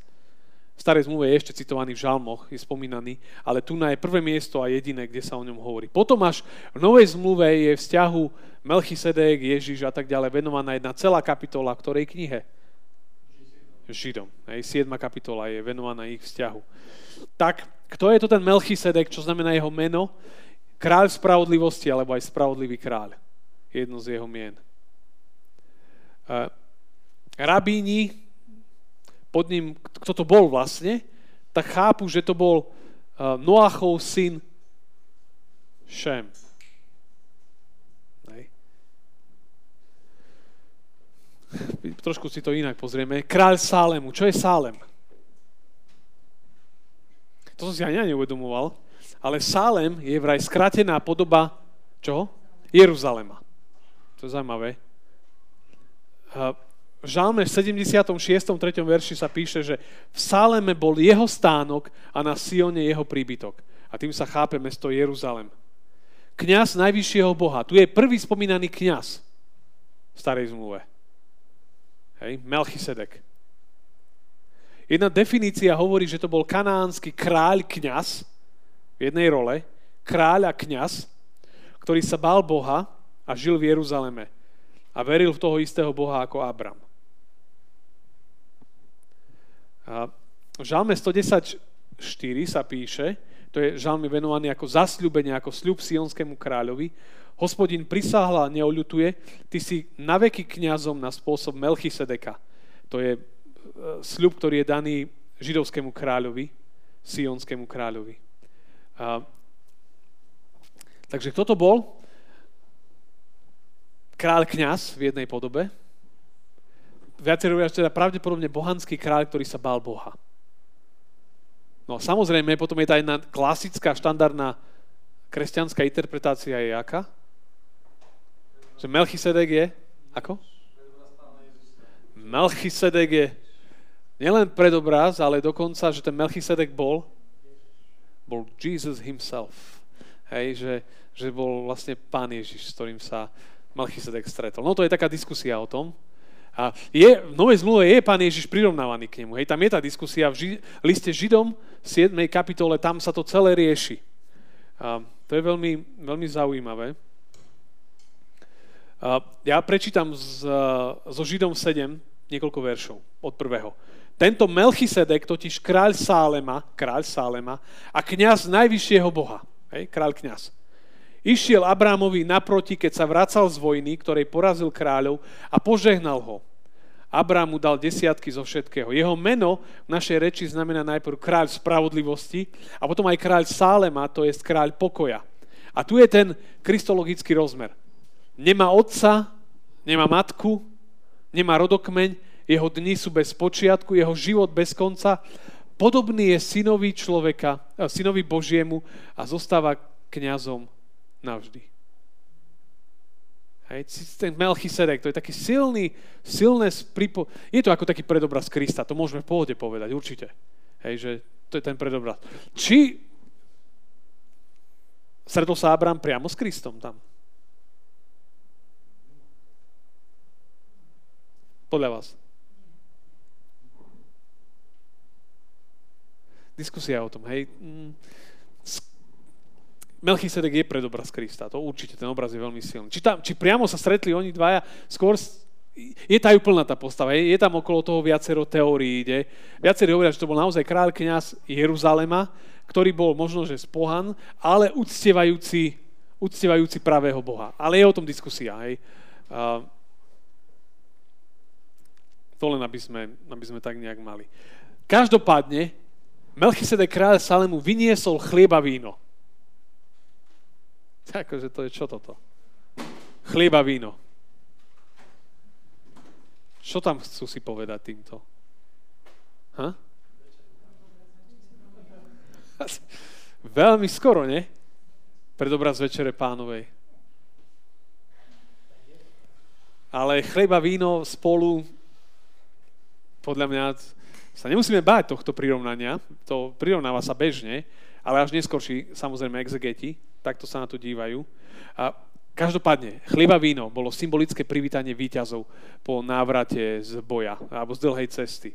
V 0.76 0.80
starej 0.84 1.08
zmluve 1.08 1.32
je 1.32 1.38
ešte 1.40 1.56
citovaný 1.64 1.96
v 1.96 2.04
žalmoch, 2.04 2.44
je 2.52 2.60
spomínaný, 2.60 3.16
ale 3.40 3.64
tu 3.64 3.72
na 3.72 3.88
je 3.88 4.04
prvé 4.04 4.20
miesto 4.20 4.60
a 4.60 4.68
jediné, 4.68 5.08
kde 5.08 5.24
sa 5.24 5.40
o 5.40 5.46
ňom 5.48 5.56
hovorí. 5.64 5.88
Potom 5.88 6.20
až 6.28 6.44
v 6.76 6.84
novej 6.84 7.16
zmluve 7.16 7.48
je 7.48 7.72
vzťahu 7.72 8.22
Melchisedek, 8.68 9.40
Ježiš 9.40 9.88
a 9.88 9.92
tak 9.96 10.12
ďalej 10.12 10.28
venovaná 10.28 10.76
jedna 10.76 10.92
celá 10.92 11.24
kapitola, 11.24 11.72
ktorej 11.72 12.04
knihe? 12.04 12.44
Židom. 13.88 14.28
Hej, 14.52 14.84
7. 14.84 14.92
kapitola 15.00 15.48
je 15.48 15.64
venovaná 15.64 16.04
ich 16.04 16.20
vzťahu. 16.20 16.60
Tak, 17.40 17.64
kto 17.92 18.08
je 18.08 18.18
to 18.24 18.28
ten 18.28 18.40
Melchisedek, 18.40 19.12
čo 19.12 19.20
znamená 19.20 19.52
jeho 19.52 19.68
meno? 19.68 20.08
Kráľ 20.80 21.12
spravodlivosti, 21.12 21.92
alebo 21.92 22.16
aj 22.16 22.24
spravodlivý 22.24 22.80
kráľ. 22.80 23.12
Jedno 23.68 24.00
z 24.00 24.16
jeho 24.16 24.24
mien. 24.24 24.56
Uh, 26.24 26.48
rabíni 27.36 28.16
pod 29.28 29.48
ním, 29.48 29.76
kto 30.00 30.12
to 30.12 30.24
bol 30.24 30.48
vlastne, 30.48 31.04
tak 31.52 31.68
chápu, 31.68 32.08
že 32.08 32.24
to 32.24 32.32
bol 32.32 32.68
uh, 32.68 33.36
Noachov 33.36 34.00
syn 34.00 34.40
Šem. 35.84 36.32
Trošku 42.00 42.32
si 42.32 42.40
to 42.40 42.56
inak 42.56 42.80
pozrieme. 42.80 43.20
Kráľ 43.20 43.60
Sálemu. 43.60 44.08
Čo 44.16 44.24
je 44.24 44.34
Sálem? 44.34 44.76
To 47.56 47.68
som 47.70 47.74
si 47.74 47.82
ani 47.84 48.12
neuvedomoval. 48.12 48.74
Ale 49.22 49.38
Sálem 49.38 49.98
je 50.02 50.18
vraj 50.18 50.40
skratená 50.42 50.98
podoba 50.98 51.54
čoho? 52.02 52.26
Jeruzalema. 52.72 53.38
To 54.18 54.26
je 54.26 54.34
zaujímavé. 54.34 54.74
V 57.02 57.06
Žalme 57.10 57.42
76. 57.42 58.06
3. 58.14 58.78
verši 58.78 59.18
sa 59.18 59.26
píše, 59.26 59.60
že 59.62 59.74
v 60.14 60.18
Saleme 60.18 60.70
bol 60.70 60.94
jeho 61.02 61.26
stánok 61.26 61.90
a 62.14 62.22
na 62.22 62.38
Sione 62.38 62.86
jeho 62.86 63.02
príbytok. 63.02 63.58
A 63.90 63.98
tým 63.98 64.14
sa 64.14 64.22
chápe 64.22 64.56
mesto 64.56 64.88
Jeruzalem. 64.88 65.50
Kňaz 66.38 66.78
najvyššieho 66.78 67.34
Boha. 67.34 67.66
Tu 67.66 67.76
je 67.76 67.90
prvý 67.90 68.16
spomínaný 68.16 68.70
kňaz 68.70 69.20
v 70.14 70.18
starej 70.18 70.54
zmluve. 70.54 70.80
Hej, 72.22 72.38
Melchisedek. 72.46 73.18
Jedna 74.92 75.08
definícia 75.08 75.72
hovorí, 75.72 76.04
že 76.04 76.20
to 76.20 76.28
bol 76.28 76.44
kanánsky 76.44 77.16
kráľ 77.16 77.64
kňaz 77.64 78.28
v 79.00 79.08
jednej 79.08 79.32
role, 79.32 79.64
kráľ 80.04 80.44
a 80.44 80.52
kňaz, 80.52 81.08
ktorý 81.80 82.04
sa 82.04 82.20
bál 82.20 82.44
Boha 82.44 82.84
a 83.24 83.32
žil 83.32 83.56
v 83.56 83.72
Jeruzaleme 83.72 84.28
a 84.92 85.00
veril 85.00 85.32
v 85.32 85.40
toho 85.40 85.56
istého 85.64 85.88
Boha 85.96 86.20
ako 86.20 86.44
Abram. 86.44 86.76
A 89.88 90.12
v 90.60 90.64
žalme 90.68 90.92
114 90.92 91.56
sa 92.44 92.60
píše, 92.60 93.16
to 93.48 93.64
je 93.64 93.80
žalmy 93.80 94.12
venovaný 94.12 94.52
ako 94.52 94.68
zasľubenie, 94.68 95.32
ako 95.32 95.56
sľub 95.56 95.80
Sionskému 95.80 96.36
kráľovi, 96.36 96.92
hospodin 97.40 97.88
prisáhla 97.88 98.44
a 98.44 98.52
neoľutuje, 98.52 99.08
ty 99.48 99.56
si 99.56 99.88
naveky 99.96 100.44
kňazom 100.44 101.00
na 101.00 101.08
spôsob 101.08 101.56
Melchisedeka. 101.56 102.36
To 102.92 103.00
je 103.00 103.16
sľub, 104.02 104.36
ktorý 104.36 104.62
je 104.62 104.70
daný 104.70 104.96
židovskému 105.42 105.90
kráľovi, 105.90 106.52
Sionskému 107.02 107.66
kráľovi. 107.66 108.14
A, 108.94 109.26
takže 111.10 111.34
kto 111.34 111.42
to 111.42 111.54
bol? 111.58 111.98
Kráľ 114.14 114.46
kňaz 114.46 114.94
v 114.94 115.10
jednej 115.10 115.26
podobe, 115.26 115.66
viacerí 117.18 117.54
hovoria, 117.54 117.70
teda 117.70 117.90
pravdepodobne 117.90 118.46
bohanský 118.46 118.94
kráľ, 118.94 119.26
ktorý 119.26 119.42
sa 119.42 119.58
bál 119.58 119.82
Boha. 119.82 120.14
No 121.90 121.98
samozrejme, 121.98 122.54
potom 122.54 122.78
je 122.78 122.86
tá 122.86 122.98
jedna 122.98 123.18
klasická, 123.18 123.94
štandardná 123.98 124.54
kresťanská 125.26 125.82
interpretácia 125.82 126.54
je 126.54 126.70
aká? 126.70 127.02
Že 128.78 128.86
Melchisedek 128.86 129.48
je, 129.50 129.66
ako? 130.14 130.38
Melchisedek 132.14 133.10
je 133.10 133.26
nielen 134.22 134.46
predobraz, 134.54 135.18
ale 135.18 135.42
dokonca, 135.42 135.90
že 135.90 135.98
ten 135.98 136.14
Melchisedek 136.14 136.70
bol, 136.70 137.02
bol 138.22 138.46
Jesus 138.54 139.02
himself. 139.02 139.82
Hej, 140.30 140.62
že, 140.62 140.74
že 141.12 141.28
bol 141.34 141.66
vlastne 141.66 141.98
pán 141.98 142.30
Ježiš, 142.30 142.70
s 142.70 142.74
ktorým 142.78 143.02
sa 143.02 143.26
Melchisedek 143.74 144.22
stretol. 144.30 144.62
No 144.62 144.78
to 144.78 144.86
je 144.86 144.94
taká 144.94 145.10
diskusia 145.10 145.58
o 145.58 145.66
tom, 145.66 145.90
a 146.52 146.68
je, 146.92 147.08
v 147.08 147.32
Novej 147.32 147.64
zmluve 147.64 147.88
je 147.88 148.04
pán 148.04 148.20
Ježiš 148.20 148.44
prirovnávaný 148.44 149.08
k 149.08 149.24
nemu. 149.24 149.40
Hej, 149.40 149.48
tam 149.48 149.56
je 149.64 149.72
tá 149.72 149.80
diskusia 149.80 150.28
v 150.28 150.36
ži, 150.36 150.48
liste 150.84 151.08
Židom, 151.08 151.56
7. 151.80 152.12
kapitole, 152.28 152.76
tam 152.76 153.00
sa 153.00 153.08
to 153.08 153.24
celé 153.24 153.56
rieši. 153.56 154.04
A 154.76 155.00
to 155.24 155.32
je 155.32 155.40
veľmi, 155.40 155.80
veľmi 156.04 156.28
zaujímavé. 156.28 156.92
A 159.00 159.18
ja 159.48 159.58
prečítam 159.64 160.12
z, 160.12 160.44
zo 161.08 161.22
Židom 161.24 161.56
7 161.56 161.96
niekoľko 162.28 162.60
veršov 162.60 162.98
od 163.24 163.32
prvého. 163.32 163.72
Tento 164.22 164.46
Melchisedek, 164.46 165.26
totiž 165.26 165.58
kráľ 165.58 165.98
Sálema, 165.98 166.62
kráľ 166.78 167.02
Sálema 167.02 167.58
a 167.90 167.98
kňaz 167.98 168.46
najvyššieho 168.46 169.10
Boha, 169.10 169.42
hej, 169.74 169.90
kráľ 169.90 170.14
kňaz, 170.14 170.54
Išiel 171.22 171.62
Abrámovi 171.62 172.26
naproti, 172.26 172.74
keď 172.74 172.92
sa 172.98 173.06
vracal 173.06 173.46
z 173.46 173.58
vojny, 173.58 173.94
ktorej 173.98 174.26
porazil 174.26 174.70
kráľov 174.74 175.22
a 175.46 175.58
požehnal 175.58 176.18
ho. 176.18 176.42
Abrám 177.10 177.50
mu 177.50 177.58
dal 177.62 177.78
desiatky 177.78 178.26
zo 178.30 178.42
všetkého. 178.42 178.90
Jeho 178.90 179.14
meno 179.14 179.62
v 179.86 179.94
našej 179.94 180.18
reči 180.18 180.44
znamená 180.50 180.82
najprv 180.82 181.18
kráľ 181.18 181.46
spravodlivosti 181.50 182.50
a 182.82 182.90
potom 182.90 183.06
aj 183.06 183.18
kráľ 183.22 183.46
Sálema, 183.46 184.10
to 184.10 184.26
je 184.26 184.34
kráľ 184.38 184.74
pokoja. 184.74 185.22
A 185.70 185.86
tu 185.86 185.98
je 185.98 186.06
ten 186.10 186.34
kristologický 186.62 187.38
rozmer. 187.38 187.70
Nemá 188.34 188.70
otca, 188.70 189.30
nemá 189.86 190.10
matku, 190.10 190.62
nemá 191.30 191.54
rodokmeň, 191.58 192.31
jeho 192.46 192.68
dni 192.68 192.94
sú 192.98 193.10
bez 193.10 193.30
počiatku, 193.32 193.94
jeho 193.94 194.14
život 194.14 194.50
bez 194.50 194.74
konca. 194.74 195.22
Podobný 195.78 196.36
je 196.36 196.38
synovi 196.40 196.94
človeka, 196.94 197.58
eh, 197.78 197.88
synovi 197.88 198.22
Božiemu 198.22 198.82
a 199.16 199.26
zostáva 199.26 199.78
kňazom 200.12 200.68
navždy. 201.24 201.72
Hej, 203.72 203.88
ten 204.20 204.36
Melchisedek, 204.36 205.00
to 205.00 205.08
je 205.08 205.16
taký 205.16 205.32
silný, 205.32 205.96
silné 206.20 206.68
spripo... 206.68 207.24
Je 207.48 207.64
to 207.64 207.72
ako 207.72 207.88
taký 207.88 208.04
predobraz 208.04 208.52
Krista, 208.52 208.84
to 208.84 208.92
môžeme 208.92 209.24
v 209.24 209.30
pohode 209.32 209.54
povedať, 209.56 209.96
určite. 209.96 210.28
Hej, 210.84 210.94
že 211.00 211.10
to 211.48 211.56
je 211.56 211.64
ten 211.64 211.76
predobraz. 211.80 212.20
Či 212.52 213.00
stretol 215.24 215.56
sa 215.56 215.72
Abraham 215.72 215.96
priamo 215.96 216.28
s 216.28 216.36
Kristom 216.36 216.76
tam? 216.76 217.00
Podľa 221.72 221.88
vás. 221.96 222.21
Diskusia 226.62 227.02
o 227.02 227.10
tom, 227.10 227.26
hej. 227.26 227.50
Mm, 227.58 227.90
Melchisedek 230.02 230.62
je 230.62 230.64
predobraz 230.66 231.14
Krista, 231.14 231.46
to 231.46 231.62
určite, 231.62 231.94
ten 231.94 232.10
obraz 232.10 232.34
je 232.34 232.38
veľmi 232.42 232.58
silný. 232.58 232.90
Či, 232.90 232.98
tam, 232.98 233.22
či 233.22 233.38
priamo 233.38 233.66
sa 233.70 233.78
stretli 233.78 234.10
oni 234.10 234.34
dvaja, 234.34 234.62
skôr 234.90 235.14
je 236.10 236.18
tajúplná 236.18 236.66
tá 236.66 236.74
postava, 236.74 237.14
je, 237.14 237.30
je 237.30 237.38
tam 237.38 237.54
okolo 237.58 237.86
toho 237.86 238.02
viacero 238.02 238.42
teórií, 238.42 239.06
ide. 239.06 239.30
Viacerí 239.62 239.94
hovoria, 239.94 240.10
že 240.10 240.18
to 240.18 240.26
bol 240.26 240.38
naozaj 240.38 240.66
kráľ 240.66 240.90
kniaz 240.90 241.38
Jeruzalema, 241.46 242.30
ktorý 242.66 242.90
bol 242.90 243.14
možno, 243.14 243.46
že 243.46 243.62
spohan, 243.62 244.10
ale 244.42 244.74
uctievajúci, 244.74 245.78
uctievajúci 246.18 246.82
pravého 246.82 247.22
Boha. 247.22 247.54
Ale 247.54 247.78
je 247.78 247.86
o 247.86 247.94
tom 247.94 248.06
diskusia, 248.06 248.58
hej. 248.66 248.82
Uh, 249.30 249.62
to 252.42 252.50
len, 252.50 252.62
aby 252.66 252.78
sme, 252.82 253.06
aby 253.30 253.44
sme 253.46 253.62
tak 253.62 253.78
nejak 253.78 254.02
mali. 254.02 254.26
Každopádne, 254.90 255.70
Melchisedek 256.32 256.88
kráľ 256.88 257.20
Salemu 257.20 257.60
vyniesol 257.60 258.16
chlieba 258.16 258.56
víno. 258.64 258.96
Akože 261.12 261.52
to 261.52 261.68
je 261.68 261.70
čo 261.70 261.84
toto? 261.84 262.16
Chlieba, 263.28 263.62
víno. 263.62 263.94
Čo 266.62 266.80
tam 266.80 266.98
chcú 267.02 267.26
si 267.26 267.42
povedať 267.42 267.92
týmto? 267.92 268.22
Ha? 269.58 269.68
Veľmi 273.58 273.90
skoro, 273.90 274.24
nie? 274.24 274.46
Predobraz 275.34 275.82
Večere 275.82 276.14
pánovej. 276.14 276.66
Ale 279.92 280.24
chleba, 280.24 280.56
víno 280.62 281.04
spolu, 281.04 281.66
podľa 283.20 283.46
mňa, 283.50 283.64
sa 284.32 284.48
nemusíme 284.48 284.80
báť 284.80 285.12
tohto 285.12 285.36
prirovnania. 285.36 286.00
To 286.24 286.56
prirovnáva 286.56 287.04
sa 287.04 287.12
bežne, 287.12 287.68
ale 288.00 288.24
až 288.24 288.32
neskôrší, 288.32 288.90
samozrejme, 288.96 289.38
exegeti, 289.38 290.00
takto 290.24 290.48
sa 290.48 290.64
na 290.64 290.66
to 290.66 290.80
dívajú. 290.80 291.22
A 291.76 291.92
každopádne, 292.32 293.04
chlieba 293.12 293.36
víno 293.36 293.68
bolo 293.68 293.92
symbolické 293.92 294.42
privítanie 294.42 294.96
výťazov 294.96 295.44
po 295.84 296.00
návrate 296.00 296.80
z 296.80 296.98
boja 297.04 297.36
alebo 297.52 297.76
z 297.76 297.84
dlhej 297.84 298.08
cesty. 298.08 298.50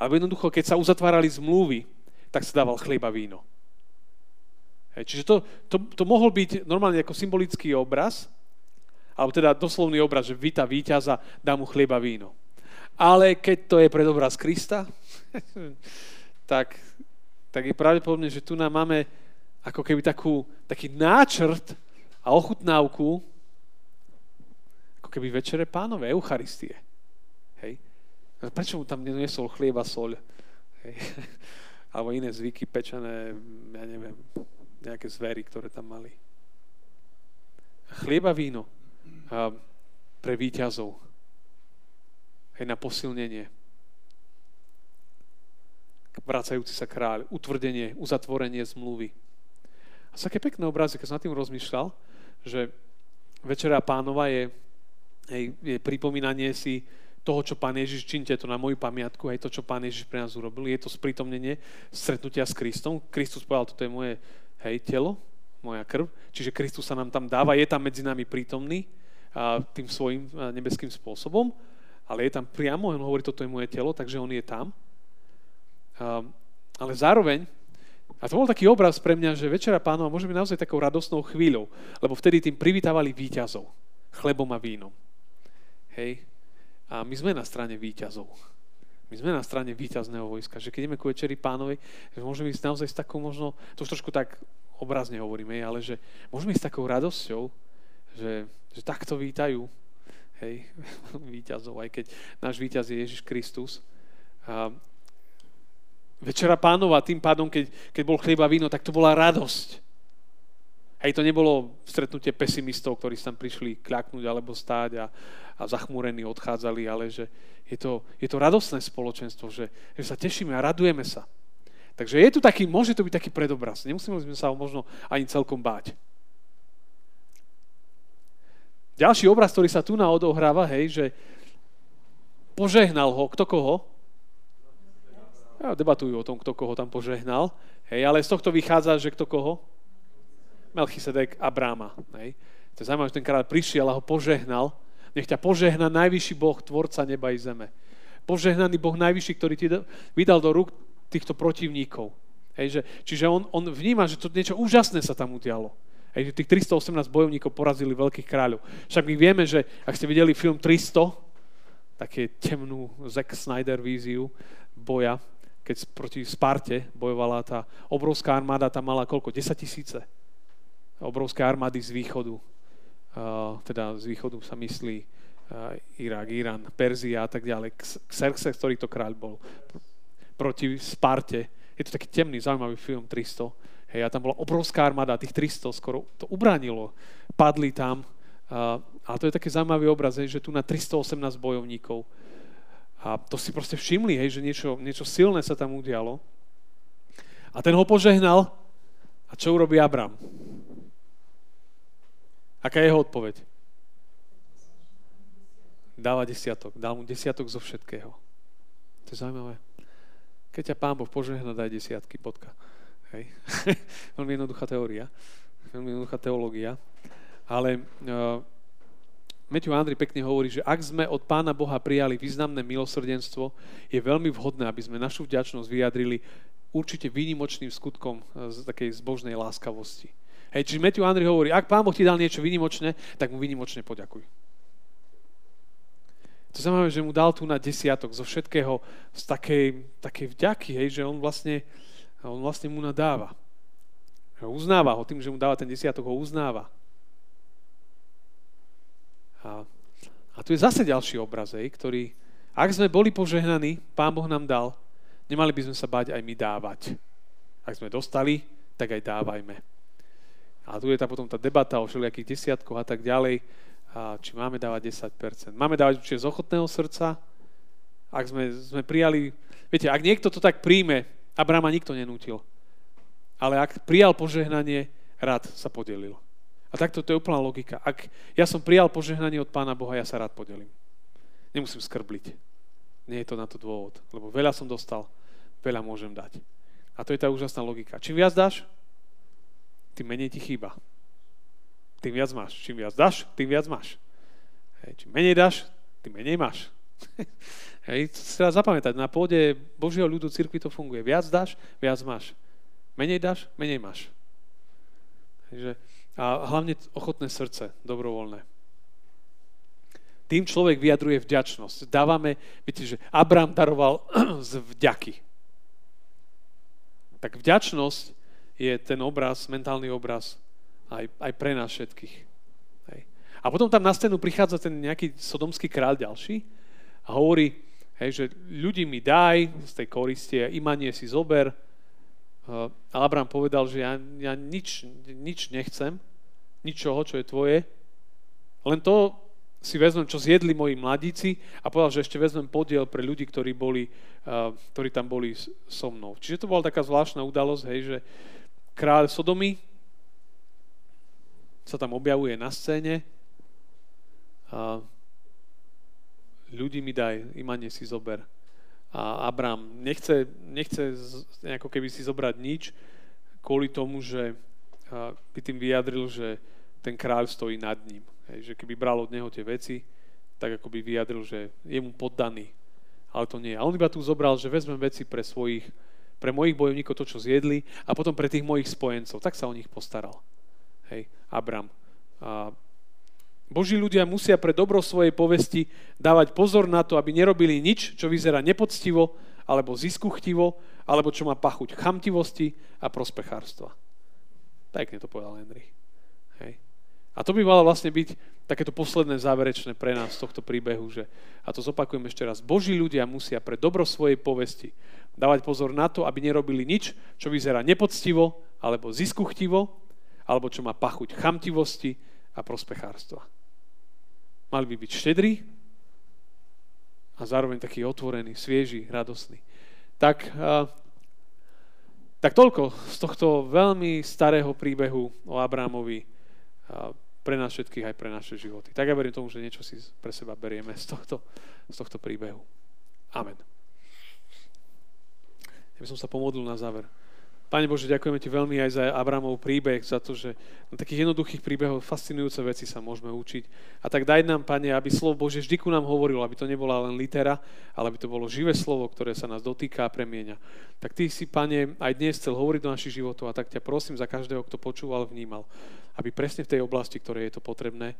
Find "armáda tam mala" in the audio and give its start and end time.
168.32-169.04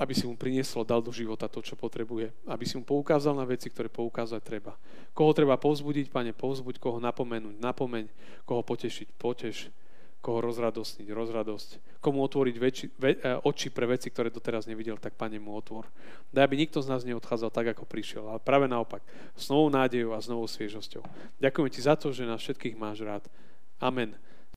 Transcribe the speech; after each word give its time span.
aby 0.00 0.16
si 0.16 0.24
mu 0.24 0.32
prinieslo, 0.32 0.80
dal 0.80 1.04
do 1.04 1.12
života 1.12 1.44
to, 1.44 1.60
čo 1.60 1.76
potrebuje. 1.76 2.32
Aby 2.48 2.64
si 2.64 2.80
mu 2.80 2.84
poukázal 2.88 3.36
na 3.36 3.44
veci, 3.44 3.68
ktoré 3.68 3.92
poukázať 3.92 4.40
treba. 4.40 4.72
Koho 5.12 5.36
treba 5.36 5.60
povzbudiť, 5.60 6.08
pane, 6.08 6.32
povzbuď, 6.32 6.80
koho 6.80 6.96
napomenúť, 7.04 7.60
napomeň, 7.60 8.08
koho 8.48 8.64
potešiť, 8.64 9.12
poteš, 9.20 9.68
koho 10.20 10.40
rozradosniť, 10.44 11.08
rozradosť, 11.08 12.00
komu 12.04 12.20
otvoriť 12.24 12.56
väčši, 12.60 12.86
ve, 13.00 13.16
e, 13.16 13.40
oči 13.40 13.72
pre 13.72 13.88
veci, 13.88 14.12
ktoré 14.12 14.28
doteraz 14.28 14.68
nevidel, 14.68 15.00
tak 15.00 15.16
pane 15.16 15.40
mu 15.40 15.56
otvor. 15.56 15.88
Daj, 16.28 16.44
aby 16.44 16.60
nikto 16.60 16.84
z 16.84 16.92
nás 16.92 17.04
neodchádzal 17.08 17.48
tak, 17.48 17.72
ako 17.72 17.88
prišiel, 17.88 18.24
ale 18.28 18.40
práve 18.40 18.68
naopak, 18.68 19.00
s 19.32 19.48
novou 19.48 19.72
nádejou 19.72 20.12
a 20.12 20.20
s 20.20 20.28
novou 20.28 20.44
sviežosťou. 20.44 21.00
Ďakujem 21.40 21.68
ti 21.72 21.80
za 21.80 21.96
to, 21.96 22.12
že 22.12 22.28
nás 22.28 22.40
všetkých 22.44 22.76
máš 22.76 23.00
rád. 23.00 23.24
Amen. 23.80 24.12